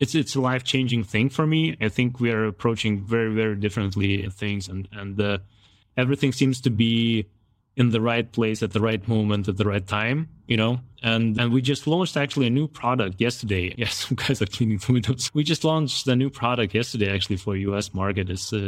it's 0.02 0.16
it's 0.16 0.34
a 0.34 0.40
life 0.40 0.64
changing 0.64 1.04
thing 1.04 1.30
for 1.30 1.46
me. 1.46 1.76
I 1.80 1.88
think 1.88 2.18
we 2.18 2.32
are 2.32 2.44
approaching 2.46 3.04
very 3.04 3.32
very 3.32 3.54
differently 3.54 4.28
things, 4.30 4.68
and 4.68 4.88
and 4.90 5.20
uh, 5.20 5.38
everything 5.96 6.32
seems 6.32 6.60
to 6.62 6.70
be 6.70 7.26
in 7.76 7.90
the 7.90 8.00
right 8.00 8.30
place 8.30 8.62
at 8.62 8.72
the 8.72 8.80
right 8.80 9.06
moment 9.06 9.48
at 9.48 9.56
the 9.56 9.64
right 9.64 9.86
time. 9.86 10.28
You 10.48 10.56
know, 10.56 10.80
and 11.04 11.40
and 11.40 11.52
we 11.52 11.62
just 11.62 11.86
launched 11.86 12.16
actually 12.16 12.48
a 12.48 12.50
new 12.50 12.66
product 12.66 13.20
yesterday. 13.20 13.72
Yes, 13.82 14.10
you 14.10 14.16
guys 14.16 14.42
are 14.42 14.46
cleaning 14.46 14.78
the 14.78 14.92
windows. 14.92 15.30
We 15.34 15.44
just 15.44 15.62
launched 15.62 16.08
a 16.08 16.16
new 16.16 16.30
product 16.30 16.74
yesterday 16.74 17.14
actually 17.14 17.36
for 17.36 17.54
U.S. 17.70 17.94
market. 17.94 18.28
It's 18.28 18.52
uh, 18.52 18.58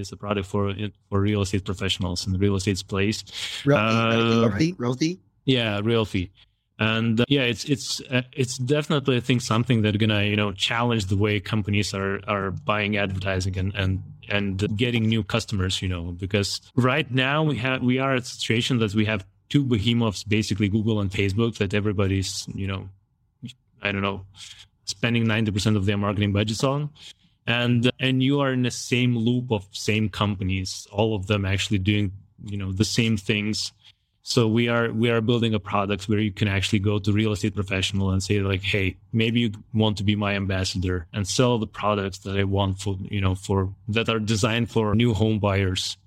it's 0.00 0.12
a 0.12 0.18
product 0.18 0.46
for 0.46 0.74
for 1.08 1.18
real 1.18 1.40
estate 1.40 1.64
professionals 1.64 2.26
in 2.26 2.34
the 2.34 2.38
real 2.38 2.56
estate 2.56 2.84
place. 2.86 3.24
Realty, 3.64 4.74
uh, 4.74 4.76
Realty. 4.76 5.18
Yeah, 5.46 5.80
Realty 5.82 6.30
and 6.78 7.20
uh, 7.20 7.24
yeah 7.28 7.42
it's 7.42 7.64
it's 7.64 8.00
uh, 8.10 8.22
it's 8.32 8.58
definitely 8.58 9.16
i 9.16 9.20
think 9.20 9.40
something 9.40 9.82
that's 9.82 9.96
gonna 9.96 10.22
you 10.24 10.36
know 10.36 10.50
challenge 10.52 11.06
the 11.06 11.16
way 11.16 11.38
companies 11.38 11.94
are 11.94 12.20
are 12.26 12.50
buying 12.50 12.96
advertising 12.96 13.56
and 13.56 13.74
and 13.76 14.02
and 14.28 14.76
getting 14.76 15.04
new 15.06 15.22
customers 15.22 15.80
you 15.82 15.88
know 15.88 16.12
because 16.18 16.60
right 16.74 17.10
now 17.12 17.42
we 17.42 17.56
have 17.56 17.82
we 17.82 17.98
are 17.98 18.14
at 18.14 18.22
a 18.22 18.24
situation 18.24 18.78
that 18.78 18.94
we 18.94 19.04
have 19.04 19.24
two 19.48 19.62
behemoths 19.62 20.24
basically 20.24 20.68
google 20.68 21.00
and 21.00 21.10
facebook 21.10 21.56
that 21.58 21.74
everybody's 21.74 22.46
you 22.54 22.66
know 22.66 22.88
i 23.82 23.92
don't 23.92 24.02
know 24.02 24.24
spending 24.84 25.24
90% 25.24 25.76
of 25.76 25.86
their 25.86 25.96
marketing 25.96 26.32
budgets 26.32 26.62
on. 26.62 26.90
And 27.46 27.90
and 28.00 28.22
you 28.22 28.40
are 28.40 28.52
in 28.52 28.62
the 28.62 28.70
same 28.70 29.16
loop 29.16 29.52
of 29.52 29.68
same 29.70 30.08
companies 30.08 30.88
all 30.90 31.14
of 31.14 31.26
them 31.26 31.44
actually 31.44 31.76
doing 31.76 32.10
you 32.42 32.56
know 32.56 32.72
the 32.72 32.86
same 32.86 33.18
things 33.18 33.70
so 34.26 34.48
we 34.48 34.68
are 34.68 34.90
we 34.90 35.10
are 35.10 35.20
building 35.20 35.52
a 35.52 35.60
product 35.60 36.08
where 36.08 36.18
you 36.18 36.32
can 36.32 36.48
actually 36.48 36.78
go 36.78 36.98
to 36.98 37.12
real 37.12 37.32
estate 37.32 37.54
professional 37.54 38.10
and 38.10 38.22
say 38.22 38.40
like, 38.40 38.62
hey, 38.62 38.96
maybe 39.12 39.40
you 39.40 39.52
want 39.74 39.98
to 39.98 40.02
be 40.02 40.16
my 40.16 40.34
ambassador 40.34 41.06
and 41.12 41.28
sell 41.28 41.58
the 41.58 41.66
products 41.66 42.18
that 42.20 42.38
I 42.38 42.44
want 42.44 42.80
for 42.80 42.96
you 43.10 43.20
know 43.20 43.34
for 43.34 43.74
that 43.88 44.08
are 44.08 44.18
designed 44.18 44.70
for 44.70 44.94
new 44.94 45.12
home 45.12 45.38
buyers 45.40 45.98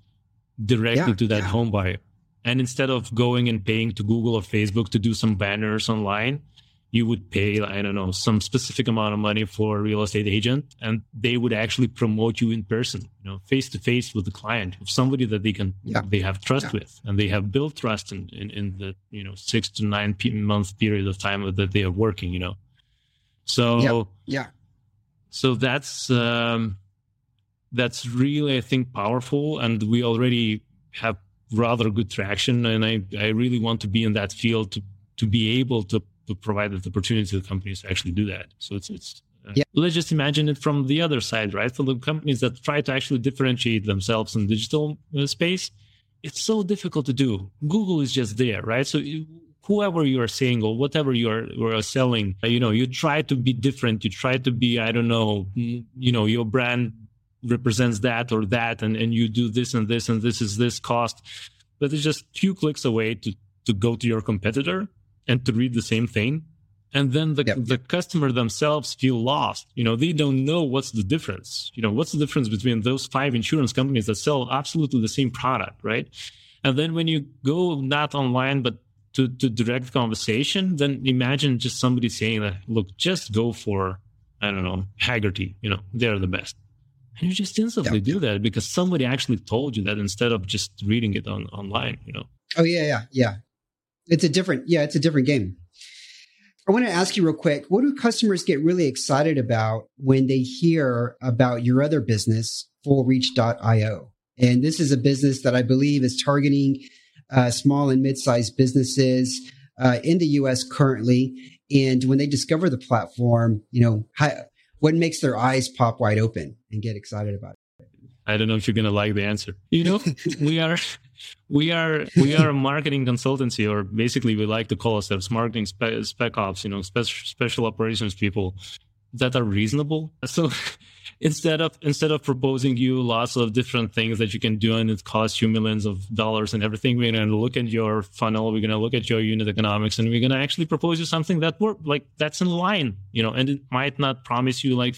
directly 0.62 1.12
yeah, 1.12 1.14
to 1.14 1.26
that 1.28 1.42
yeah. 1.42 1.48
home 1.48 1.70
buyer. 1.70 1.98
And 2.44 2.58
instead 2.58 2.90
of 2.90 3.14
going 3.14 3.48
and 3.48 3.64
paying 3.64 3.92
to 3.92 4.02
Google 4.02 4.34
or 4.34 4.42
Facebook 4.42 4.88
to 4.88 4.98
do 4.98 5.14
some 5.14 5.36
banners 5.36 5.88
online, 5.88 6.42
you 6.90 7.06
would 7.06 7.30
pay, 7.30 7.60
I 7.60 7.82
don't 7.82 7.94
know, 7.94 8.10
some 8.12 8.40
specific 8.40 8.88
amount 8.88 9.12
of 9.12 9.20
money 9.20 9.44
for 9.44 9.78
a 9.78 9.82
real 9.82 10.02
estate 10.02 10.26
agent 10.26 10.74
and 10.80 11.02
they 11.12 11.36
would 11.36 11.52
actually 11.52 11.88
promote 11.88 12.40
you 12.40 12.50
in 12.50 12.64
person, 12.64 13.02
you 13.22 13.30
know, 13.30 13.40
face 13.46 13.68
to 13.70 13.78
face 13.78 14.14
with 14.14 14.24
the 14.24 14.30
client, 14.30 14.78
with 14.80 14.88
somebody 14.88 15.26
that 15.26 15.42
they 15.42 15.52
can, 15.52 15.74
yeah. 15.84 16.00
they 16.06 16.20
have 16.20 16.40
trust 16.40 16.66
yeah. 16.66 16.80
with 16.80 17.00
and 17.04 17.18
they 17.18 17.28
have 17.28 17.52
built 17.52 17.76
trust 17.76 18.10
in, 18.10 18.30
in, 18.32 18.50
in, 18.50 18.78
the, 18.78 18.94
you 19.10 19.22
know, 19.22 19.34
six 19.34 19.68
to 19.68 19.84
nine 19.84 20.16
month 20.32 20.78
period 20.78 21.06
of 21.06 21.18
time 21.18 21.54
that 21.54 21.72
they 21.72 21.82
are 21.82 21.90
working, 21.90 22.32
you 22.32 22.38
know. 22.38 22.54
So, 23.44 23.80
yeah. 24.24 24.40
yeah. 24.40 24.46
So 25.28 25.54
that's, 25.54 26.10
um, 26.10 26.78
that's 27.72 28.06
really 28.06 28.56
I 28.56 28.60
think 28.60 28.92
powerful, 28.92 29.58
and 29.58 29.82
we 29.82 30.02
already 30.02 30.62
have 30.92 31.16
rather 31.52 31.90
good 31.90 32.10
traction. 32.10 32.66
And 32.66 32.84
I 32.84 33.02
I 33.18 33.28
really 33.28 33.58
want 33.58 33.80
to 33.82 33.88
be 33.88 34.04
in 34.04 34.14
that 34.14 34.32
field 34.32 34.72
to 34.72 34.82
to 35.18 35.26
be 35.26 35.60
able 35.60 35.82
to 35.84 36.02
to 36.28 36.34
provide 36.34 36.70
the 36.70 36.88
opportunity 36.88 37.26
to 37.26 37.40
the 37.40 37.48
companies 37.48 37.82
to 37.82 37.90
actually 37.90 38.12
do 38.12 38.26
that. 38.26 38.46
So 38.58 38.76
it's 38.76 38.90
it's 38.90 39.22
uh, 39.46 39.52
yeah. 39.54 39.64
let's 39.74 39.94
just 39.94 40.12
imagine 40.12 40.48
it 40.48 40.58
from 40.58 40.86
the 40.86 41.02
other 41.02 41.20
side, 41.20 41.54
right? 41.54 41.74
For 41.74 41.82
the 41.82 41.96
companies 41.96 42.40
that 42.40 42.62
try 42.62 42.80
to 42.82 42.92
actually 42.92 43.18
differentiate 43.18 43.86
themselves 43.86 44.36
in 44.36 44.46
digital 44.46 44.98
uh, 45.18 45.26
space, 45.26 45.70
it's 46.22 46.40
so 46.40 46.62
difficult 46.62 47.06
to 47.06 47.12
do. 47.12 47.50
Google 47.66 48.00
is 48.00 48.12
just 48.12 48.36
there, 48.36 48.62
right? 48.62 48.86
So 48.86 49.00
whoever 49.62 50.04
you 50.04 50.20
are 50.20 50.28
saying 50.28 50.62
or 50.62 50.76
whatever 50.76 51.12
you 51.12 51.30
are, 51.30 51.44
you 51.44 51.66
are 51.66 51.82
selling, 51.82 52.34
uh, 52.42 52.46
you 52.46 52.60
know, 52.60 52.70
you 52.70 52.86
try 52.86 53.22
to 53.22 53.36
be 53.36 53.52
different. 53.52 54.04
You 54.04 54.10
try 54.10 54.38
to 54.38 54.50
be, 54.50 54.78
I 54.78 54.92
don't 54.92 55.08
know, 55.08 55.46
you 55.54 56.12
know, 56.12 56.26
your 56.26 56.44
brand 56.44 56.92
represents 57.44 58.00
that 58.00 58.32
or 58.32 58.44
that, 58.46 58.82
and, 58.82 58.96
and 58.96 59.14
you 59.14 59.28
do 59.28 59.48
this 59.48 59.74
and 59.74 59.86
this, 59.86 60.08
and 60.08 60.20
this 60.20 60.40
is 60.40 60.56
this 60.56 60.80
cost. 60.80 61.24
But 61.78 61.92
it's 61.92 62.02
just 62.02 62.24
few 62.34 62.54
clicks 62.54 62.84
away 62.84 63.14
to, 63.14 63.32
to 63.66 63.72
go 63.72 63.94
to 63.94 64.06
your 64.06 64.20
competitor 64.20 64.88
and 65.28 65.44
to 65.44 65.52
read 65.52 65.74
the 65.74 65.82
same 65.82 66.06
thing. 66.06 66.42
And 66.94 67.12
then 67.12 67.34
the, 67.34 67.44
yep. 67.44 67.58
the 67.60 67.76
customer 67.76 68.32
themselves 68.32 68.94
feel 68.94 69.22
lost. 69.22 69.66
You 69.74 69.84
know, 69.84 69.94
they 69.94 70.14
don't 70.14 70.46
know 70.46 70.62
what's 70.62 70.92
the 70.92 71.02
difference. 71.02 71.70
You 71.74 71.82
know, 71.82 71.92
what's 71.92 72.12
the 72.12 72.18
difference 72.18 72.48
between 72.48 72.80
those 72.80 73.06
five 73.06 73.34
insurance 73.34 73.74
companies 73.74 74.06
that 74.06 74.14
sell 74.14 74.48
absolutely 74.50 75.02
the 75.02 75.08
same 75.08 75.30
product, 75.30 75.84
right? 75.84 76.08
And 76.64 76.78
then 76.78 76.94
when 76.94 77.06
you 77.06 77.26
go 77.44 77.80
not 77.80 78.14
online, 78.14 78.62
but 78.62 78.78
to, 79.12 79.28
to 79.28 79.50
direct 79.50 79.92
conversation, 79.92 80.76
then 80.76 81.02
imagine 81.04 81.58
just 81.58 81.78
somebody 81.78 82.08
saying 82.08 82.40
that, 82.40 82.56
look, 82.68 82.96
just 82.96 83.32
go 83.32 83.52
for, 83.52 84.00
I 84.40 84.50
don't 84.50 84.64
know, 84.64 84.84
haggerty 84.96 85.56
you 85.60 85.68
know, 85.68 85.80
they're 85.92 86.18
the 86.18 86.26
best. 86.26 86.56
And 87.20 87.28
you 87.28 87.34
just 87.34 87.58
instantly 87.58 88.00
do 88.00 88.18
that 88.20 88.42
because 88.42 88.66
somebody 88.66 89.04
actually 89.04 89.38
told 89.38 89.76
you 89.76 89.82
that 89.84 89.98
instead 89.98 90.32
of 90.32 90.46
just 90.46 90.70
reading 90.86 91.14
it 91.14 91.26
on 91.26 91.46
online, 91.46 91.98
you 92.04 92.12
know. 92.12 92.24
Oh 92.56 92.62
yeah, 92.62 92.84
yeah, 92.84 93.02
yeah. 93.10 93.34
It's 94.08 94.24
a 94.24 94.28
different, 94.28 94.64
yeah, 94.66 94.82
it's 94.82 94.96
a 94.96 95.00
different 95.00 95.26
game. 95.26 95.56
I 96.68 96.72
want 96.72 96.84
to 96.84 96.92
ask 96.92 97.16
you 97.16 97.24
real 97.24 97.34
quick, 97.34 97.64
what 97.68 97.80
do 97.80 97.94
customers 97.94 98.42
get 98.42 98.62
really 98.62 98.86
excited 98.86 99.38
about 99.38 99.88
when 99.96 100.26
they 100.26 100.40
hear 100.40 101.16
about 101.22 101.64
your 101.64 101.82
other 101.82 102.00
business, 102.00 102.68
fullreach.io? 102.86 104.12
And 104.38 104.62
this 104.62 104.78
is 104.78 104.92
a 104.92 104.98
business 104.98 105.42
that 105.42 105.56
I 105.56 105.62
believe 105.62 106.04
is 106.04 106.22
targeting 106.22 106.82
uh, 107.30 107.50
small 107.50 107.88
and 107.88 108.02
mid-sized 108.02 108.56
businesses 108.56 109.50
uh, 109.80 109.98
in 110.04 110.18
the 110.18 110.26
U.S. 110.26 110.62
currently. 110.62 111.34
And 111.74 112.04
when 112.04 112.18
they 112.18 112.26
discover 112.26 112.68
the 112.68 112.78
platform, 112.78 113.62
you 113.70 113.80
know, 113.80 114.04
how, 114.16 114.32
what 114.80 114.94
makes 114.94 115.20
their 115.20 115.36
eyes 115.36 115.68
pop 115.68 116.00
wide 116.00 116.18
open 116.18 116.56
and 116.70 116.82
get 116.82 116.96
excited 116.96 117.34
about 117.34 117.52
it? 117.52 117.58
I 118.26 118.36
don't 118.36 118.46
know 118.46 118.56
if 118.56 118.66
you're 118.66 118.74
going 118.74 118.84
to 118.84 118.90
like 118.90 119.14
the 119.14 119.24
answer. 119.24 119.56
You 119.70 119.84
know, 119.84 120.00
we 120.40 120.60
are 120.60 120.76
we 121.48 121.72
are 121.72 122.06
we 122.16 122.36
are 122.40 122.50
a 122.50 122.54
marketing 122.54 123.06
consultancy, 123.06 123.70
or 123.70 123.82
basically 123.82 124.36
we 124.36 124.46
like 124.46 124.68
to 124.68 124.76
call 124.76 124.96
ourselves 124.96 125.30
marketing 125.30 125.66
spe- 125.66 126.02
spec 126.02 126.36
ops. 126.38 126.64
You 126.64 126.70
know, 126.70 126.82
special 126.82 127.26
special 127.26 127.66
operations 127.66 128.14
people 128.14 128.54
that 129.14 129.34
are 129.34 129.42
reasonable. 129.42 130.12
So 130.24 130.50
instead 131.20 131.60
of 131.60 131.78
instead 131.82 132.10
of 132.10 132.22
proposing 132.22 132.76
you 132.76 133.00
lots 133.00 133.36
of 133.36 133.52
different 133.52 133.94
things 133.94 134.18
that 134.18 134.34
you 134.34 134.40
can 134.40 134.58
do 134.58 134.76
and 134.76 134.90
it 134.90 135.04
costs 135.04 135.40
you 135.40 135.48
millions 135.48 135.86
of 135.86 136.06
dollars 136.14 136.54
and 136.54 136.62
everything, 136.62 136.96
we're 136.96 137.12
going 137.12 137.28
to 137.28 137.36
look 137.36 137.56
at 137.56 137.66
your 137.66 138.02
funnel, 138.02 138.52
we're 138.52 138.60
going 138.60 138.70
to 138.70 138.78
look 138.78 138.94
at 138.94 139.08
your 139.08 139.20
unit 139.20 139.48
economics, 139.48 139.98
and 139.98 140.08
we're 140.08 140.20
going 140.20 140.32
to 140.32 140.36
actually 140.38 140.66
propose 140.66 140.98
you 140.98 141.06
something 141.06 141.40
that 141.40 141.60
work 141.60 141.78
like 141.84 142.06
that's 142.18 142.40
in 142.40 142.48
line. 142.48 142.96
You 143.12 143.22
know, 143.22 143.32
and 143.32 143.48
it 143.48 143.60
might 143.70 143.98
not 143.98 144.24
promise 144.24 144.62
you 144.62 144.76
like 144.76 144.96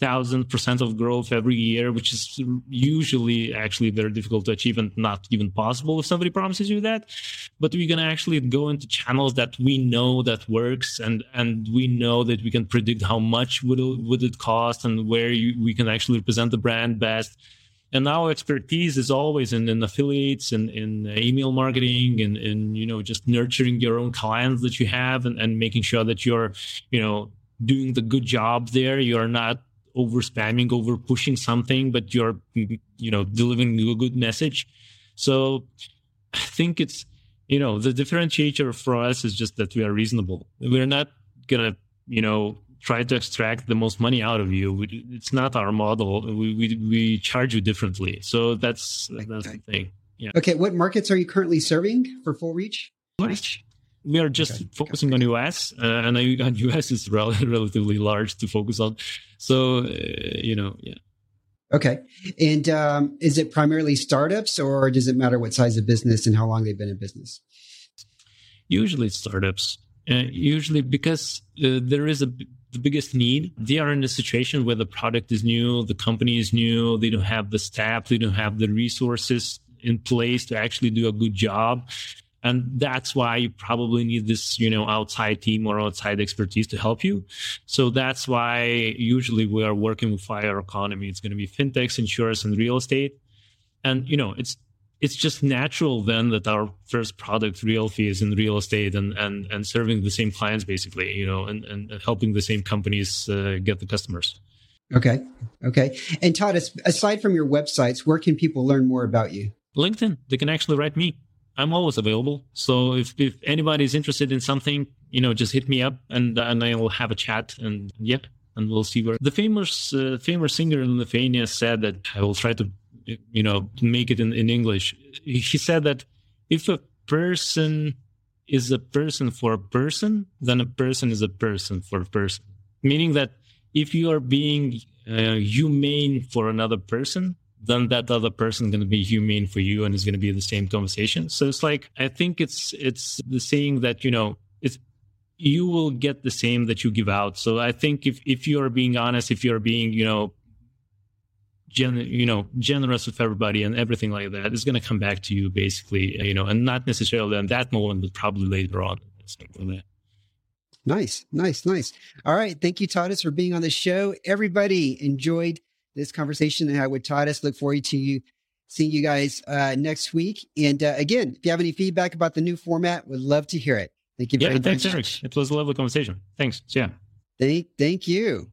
thousand 0.00 0.48
percent 0.48 0.80
of 0.80 0.96
growth 0.96 1.30
every 1.30 1.54
year, 1.54 1.92
which 1.92 2.12
is 2.12 2.40
usually 2.68 3.54
actually 3.54 3.90
very 3.90 4.10
difficult 4.10 4.46
to 4.46 4.52
achieve 4.52 4.78
and 4.78 4.90
not 4.96 5.26
even 5.30 5.50
possible 5.50 6.00
if 6.00 6.06
somebody 6.06 6.30
promises 6.30 6.70
you 6.70 6.80
that. 6.80 7.08
But 7.60 7.72
we're 7.72 7.88
gonna 7.88 8.10
actually 8.10 8.40
go 8.40 8.70
into 8.70 8.86
channels 8.88 9.34
that 9.34 9.58
we 9.58 9.78
know 9.78 10.22
that 10.22 10.48
works, 10.48 10.98
and 10.98 11.22
and 11.34 11.68
we 11.72 11.86
know 11.86 12.24
that 12.24 12.42
we 12.42 12.50
can 12.50 12.66
predict 12.66 13.02
how 13.02 13.18
much 13.18 13.62
would 13.62 13.78
it, 13.78 13.98
would 14.00 14.22
it 14.22 14.38
cost 14.38 14.84
and 14.84 15.08
where 15.08 15.30
you, 15.30 15.62
we 15.62 15.74
can 15.74 15.88
actually 15.88 16.18
represent 16.18 16.50
the 16.50 16.58
brand 16.58 16.98
best. 16.98 17.38
And 17.92 18.06
our 18.06 18.30
expertise 18.30 18.96
is 18.96 19.10
always 19.10 19.52
in, 19.52 19.68
in 19.68 19.82
affiliates 19.82 20.52
and 20.52 20.70
in, 20.70 21.06
in 21.06 21.18
email 21.18 21.50
marketing 21.50 22.20
and 22.20 22.36
in 22.36 22.74
you 22.74 22.86
know 22.86 23.02
just 23.02 23.26
nurturing 23.28 23.80
your 23.80 23.98
own 23.98 24.12
clients 24.12 24.62
that 24.62 24.80
you 24.80 24.86
have 24.86 25.26
and, 25.26 25.38
and 25.38 25.58
making 25.58 25.82
sure 25.82 26.04
that 26.04 26.24
you're 26.24 26.52
you 26.90 27.00
know 27.00 27.30
doing 27.62 27.92
the 27.92 28.02
good 28.02 28.24
job 28.24 28.68
there. 28.68 28.98
You're 28.98 29.28
not 29.28 29.60
over 29.94 30.20
spamming, 30.20 30.72
over 30.72 30.96
pushing 30.96 31.36
something, 31.36 31.90
but 31.90 32.14
you're, 32.14 32.36
you 32.54 33.10
know, 33.10 33.24
delivering 33.24 33.78
a 33.78 33.94
good 33.94 34.16
message. 34.16 34.66
So 35.14 35.64
I 36.32 36.38
think 36.38 36.80
it's, 36.80 37.06
you 37.48 37.58
know, 37.58 37.78
the 37.78 37.90
differentiator 37.90 38.74
for 38.74 38.96
us 38.96 39.24
is 39.24 39.34
just 39.34 39.56
that 39.56 39.74
we 39.74 39.84
are 39.84 39.92
reasonable. 39.92 40.46
We're 40.60 40.86
not 40.86 41.08
going 41.48 41.72
to, 41.72 41.78
you 42.06 42.22
know, 42.22 42.58
try 42.80 43.02
to 43.02 43.14
extract 43.14 43.66
the 43.66 43.74
most 43.74 44.00
money 44.00 44.22
out 44.22 44.40
of 44.40 44.52
you. 44.52 44.86
It's 44.88 45.32
not 45.32 45.56
our 45.56 45.72
model. 45.72 46.22
We, 46.22 46.54
we, 46.54 46.88
we 46.88 47.18
charge 47.18 47.54
you 47.54 47.60
differently. 47.60 48.20
So 48.22 48.54
that's, 48.54 49.08
that's 49.28 49.46
the 49.46 49.60
thing. 49.66 49.92
Yeah. 50.16 50.30
Okay. 50.36 50.54
What 50.54 50.74
markets 50.74 51.10
are 51.10 51.16
you 51.16 51.26
currently 51.26 51.60
serving 51.60 52.06
for 52.24 52.34
full 52.34 52.54
reach? 52.54 52.92
We 54.04 54.18
are 54.18 54.28
just 54.28 54.52
okay. 54.52 54.68
focusing 54.74 55.12
on 55.12 55.20
US, 55.22 55.72
uh, 55.82 55.86
and 55.86 56.16
US 56.58 56.90
is 56.96 57.08
rel- 57.10 57.32
relatively 57.46 57.98
large 57.98 58.36
to 58.38 58.46
focus 58.46 58.80
on. 58.80 58.96
So, 59.38 59.78
uh, 59.78 59.90
you 60.42 60.56
know, 60.56 60.76
yeah. 60.80 60.94
Okay. 61.72 62.00
And 62.40 62.68
um, 62.68 63.16
is 63.20 63.38
it 63.38 63.52
primarily 63.52 63.94
startups, 63.94 64.58
or 64.58 64.90
does 64.90 65.06
it 65.06 65.16
matter 65.16 65.38
what 65.38 65.54
size 65.54 65.76
of 65.76 65.86
business 65.86 66.26
and 66.26 66.36
how 66.36 66.46
long 66.46 66.64
they've 66.64 66.76
been 66.76 66.88
in 66.88 66.98
business? 66.98 67.40
Usually, 68.68 69.08
startups. 69.08 69.78
Uh, 70.10 70.24
usually, 70.30 70.80
because 70.80 71.42
uh, 71.64 71.78
there 71.82 72.06
is 72.06 72.22
a 72.22 72.32
the 72.72 72.78
biggest 72.78 73.14
need. 73.14 73.52
They 73.58 73.78
are 73.78 73.90
in 73.90 74.04
a 74.04 74.08
situation 74.08 74.64
where 74.64 74.76
the 74.76 74.86
product 74.86 75.32
is 75.32 75.42
new, 75.42 75.84
the 75.84 75.94
company 75.94 76.38
is 76.38 76.52
new, 76.52 76.98
they 76.98 77.10
don't 77.10 77.22
have 77.22 77.50
the 77.50 77.58
staff, 77.58 78.08
they 78.08 78.18
don't 78.18 78.34
have 78.34 78.58
the 78.58 78.68
resources 78.68 79.58
in 79.80 79.98
place 79.98 80.44
to 80.46 80.56
actually 80.56 80.90
do 80.90 81.08
a 81.08 81.12
good 81.12 81.34
job 81.34 81.88
and 82.42 82.64
that's 82.76 83.14
why 83.14 83.36
you 83.36 83.50
probably 83.50 84.04
need 84.04 84.26
this 84.26 84.58
you 84.58 84.70
know 84.70 84.88
outside 84.88 85.42
team 85.42 85.66
or 85.66 85.80
outside 85.80 86.20
expertise 86.20 86.66
to 86.68 86.78
help 86.78 87.04
you. 87.04 87.24
So 87.66 87.90
that's 87.90 88.26
why 88.26 88.64
usually 88.98 89.46
we 89.46 89.64
are 89.64 89.74
working 89.74 90.12
with 90.12 90.20
fire 90.20 90.58
economy. 90.58 91.08
It's 91.08 91.20
going 91.20 91.30
to 91.30 91.36
be 91.36 91.46
fintechs 91.46 91.98
insurance 91.98 92.44
and 92.44 92.56
real 92.56 92.76
estate. 92.76 93.18
And 93.84 94.08
you 94.08 94.16
know 94.16 94.34
it's 94.36 94.56
it's 95.00 95.16
just 95.16 95.42
natural 95.42 96.02
then 96.02 96.28
that 96.30 96.46
our 96.46 96.70
first 96.86 97.16
product 97.16 97.64
realfy 97.64 98.10
is 98.10 98.20
in 98.20 98.30
real 98.32 98.56
estate 98.56 98.94
and 98.94 99.16
and 99.18 99.46
and 99.50 99.66
serving 99.66 100.02
the 100.02 100.10
same 100.10 100.30
clients 100.30 100.64
basically 100.64 101.12
you 101.12 101.26
know 101.26 101.44
and 101.44 101.64
and 101.64 101.92
helping 102.04 102.32
the 102.32 102.42
same 102.42 102.62
companies 102.62 103.28
uh, 103.28 103.58
get 103.62 103.80
the 103.80 103.86
customers. 103.86 104.40
Okay. 104.92 105.20
Okay. 105.64 105.96
And 106.20 106.34
todd 106.34 106.56
aside 106.84 107.22
from 107.22 107.34
your 107.34 107.46
websites 107.46 108.00
where 108.00 108.18
can 108.18 108.34
people 108.34 108.66
learn 108.66 108.88
more 108.88 109.04
about 109.04 109.32
you? 109.32 109.52
Linkedin. 109.76 110.18
They 110.28 110.36
can 110.36 110.48
actually 110.48 110.78
write 110.78 110.96
me 110.96 111.16
I'm 111.60 111.72
always 111.72 111.98
available. 111.98 112.44
So 112.54 112.94
if, 112.94 113.14
if 113.18 113.34
anybody's 113.44 113.94
interested 113.94 114.32
in 114.32 114.40
something, 114.40 114.86
you 115.10 115.20
know, 115.20 115.34
just 115.34 115.52
hit 115.52 115.68
me 115.68 115.82
up 115.82 115.94
and 116.08 116.38
and 116.38 116.64
I'll 116.64 116.88
have 116.88 117.10
a 117.10 117.14
chat 117.14 117.54
and 117.58 117.92
yeah, 117.98 118.18
and 118.56 118.70
we'll 118.70 118.84
see 118.84 119.02
where 119.02 119.16
the 119.20 119.30
famous 119.30 119.92
uh, 119.92 120.18
famous 120.20 120.54
singer 120.54 120.80
in 120.82 120.98
Lithuania 120.98 121.46
said 121.46 121.82
that 121.82 122.08
I 122.14 122.20
will 122.22 122.34
try 122.34 122.52
to 122.54 122.70
you 123.04 123.42
know 123.42 123.68
make 123.82 124.10
it 124.10 124.20
in, 124.20 124.32
in 124.32 124.48
English. 124.50 124.94
He 125.24 125.58
said 125.58 125.84
that 125.84 126.04
if 126.48 126.68
a 126.68 126.80
person 127.06 127.94
is 128.48 128.70
a 128.70 128.78
person 128.78 129.30
for 129.30 129.52
a 129.52 129.58
person, 129.58 130.26
then 130.40 130.60
a 130.60 130.66
person 130.66 131.10
is 131.10 131.22
a 131.22 131.28
person 131.28 131.80
for 131.82 132.00
a 132.00 132.06
person. 132.06 132.44
Meaning 132.82 133.12
that 133.14 133.32
if 133.74 133.94
you 133.94 134.10
are 134.10 134.20
being 134.20 134.80
uh, 135.08 135.34
humane 135.34 136.22
for 136.22 136.48
another 136.48 136.76
person, 136.76 137.36
then 137.62 137.88
that 137.88 138.10
other 138.10 138.30
person 138.30 138.66
is 138.66 138.70
going 138.70 138.80
to 138.80 138.86
be 138.86 139.02
humane 139.02 139.46
for 139.46 139.60
you 139.60 139.84
and 139.84 139.94
it's 139.94 140.04
going 140.04 140.14
to 140.14 140.18
be 140.18 140.32
the 140.32 140.40
same 140.40 140.66
conversation 140.68 141.28
so 141.28 141.46
it's 141.46 141.62
like 141.62 141.90
i 141.98 142.08
think 142.08 142.40
it's 142.40 142.72
it's 142.74 143.20
the 143.28 143.40
saying 143.40 143.80
that 143.80 144.04
you 144.04 144.10
know 144.10 144.36
it's 144.60 144.78
you 145.36 145.66
will 145.66 145.90
get 145.90 146.22
the 146.22 146.30
same 146.30 146.66
that 146.66 146.84
you 146.84 146.90
give 146.90 147.08
out 147.08 147.36
so 147.36 147.58
i 147.58 147.72
think 147.72 148.06
if 148.06 148.20
if 148.26 148.46
you 148.46 148.62
are 148.62 148.70
being 148.70 148.96
honest 148.96 149.30
if 149.30 149.44
you're 149.44 149.60
being 149.60 149.92
you 149.92 150.04
know 150.04 150.32
gen, 151.68 151.96
you 151.96 152.26
know 152.26 152.46
generous 152.58 153.06
with 153.06 153.20
everybody 153.20 153.62
and 153.62 153.76
everything 153.76 154.10
like 154.10 154.30
that 154.32 154.52
is 154.52 154.64
going 154.64 154.74
to 154.74 154.86
come 154.86 154.98
back 154.98 155.20
to 155.20 155.34
you 155.34 155.50
basically 155.50 156.20
you 156.24 156.34
know 156.34 156.46
and 156.46 156.64
not 156.64 156.86
necessarily 156.86 157.36
in 157.36 157.46
that 157.46 157.72
moment 157.72 158.00
but 158.00 158.12
probably 158.14 158.46
later 158.46 158.82
on 158.82 158.98
Nice, 160.86 161.26
nice, 161.30 161.66
nice. 161.66 161.92
All 162.24 162.34
right. 162.34 162.58
Thank 162.60 162.80
you, 162.80 162.88
Tadas, 162.88 163.22
for 163.22 163.30
being 163.30 163.52
on 163.52 163.62
the 163.62 163.70
show. 163.70 164.14
Everybody 164.24 165.02
enjoyed 165.04 165.60
this 165.94 166.12
conversation 166.12 166.70
I 166.70 166.74
had 166.74 166.90
with 166.90 167.02
Tadas. 167.02 167.42
Look 167.42 167.56
forward 167.56 167.84
to 167.84 167.96
you 167.96 168.20
seeing 168.68 168.90
you 168.90 169.02
guys 169.02 169.42
uh, 169.46 169.74
next 169.76 170.14
week. 170.14 170.46
And 170.56 170.82
uh, 170.82 170.94
again, 170.96 171.34
if 171.36 171.44
you 171.44 171.50
have 171.50 171.60
any 171.60 171.72
feedback 171.72 172.14
about 172.14 172.34
the 172.34 172.40
new 172.40 172.56
format, 172.56 173.06
would 173.08 173.20
love 173.20 173.46
to 173.48 173.58
hear 173.58 173.76
it. 173.76 173.92
Thank 174.16 174.32
you 174.32 174.38
yeah, 174.40 174.58
thanks, 174.58 174.84
Eric. 174.84 175.24
It 175.24 175.34
was 175.34 175.50
a 175.50 175.54
lovely 175.54 175.74
conversation. 175.74 176.20
Thanks. 176.36 176.62
Yeah. 176.68 176.90
Thank, 177.38 177.68
thank 177.78 178.06
you. 178.06 178.52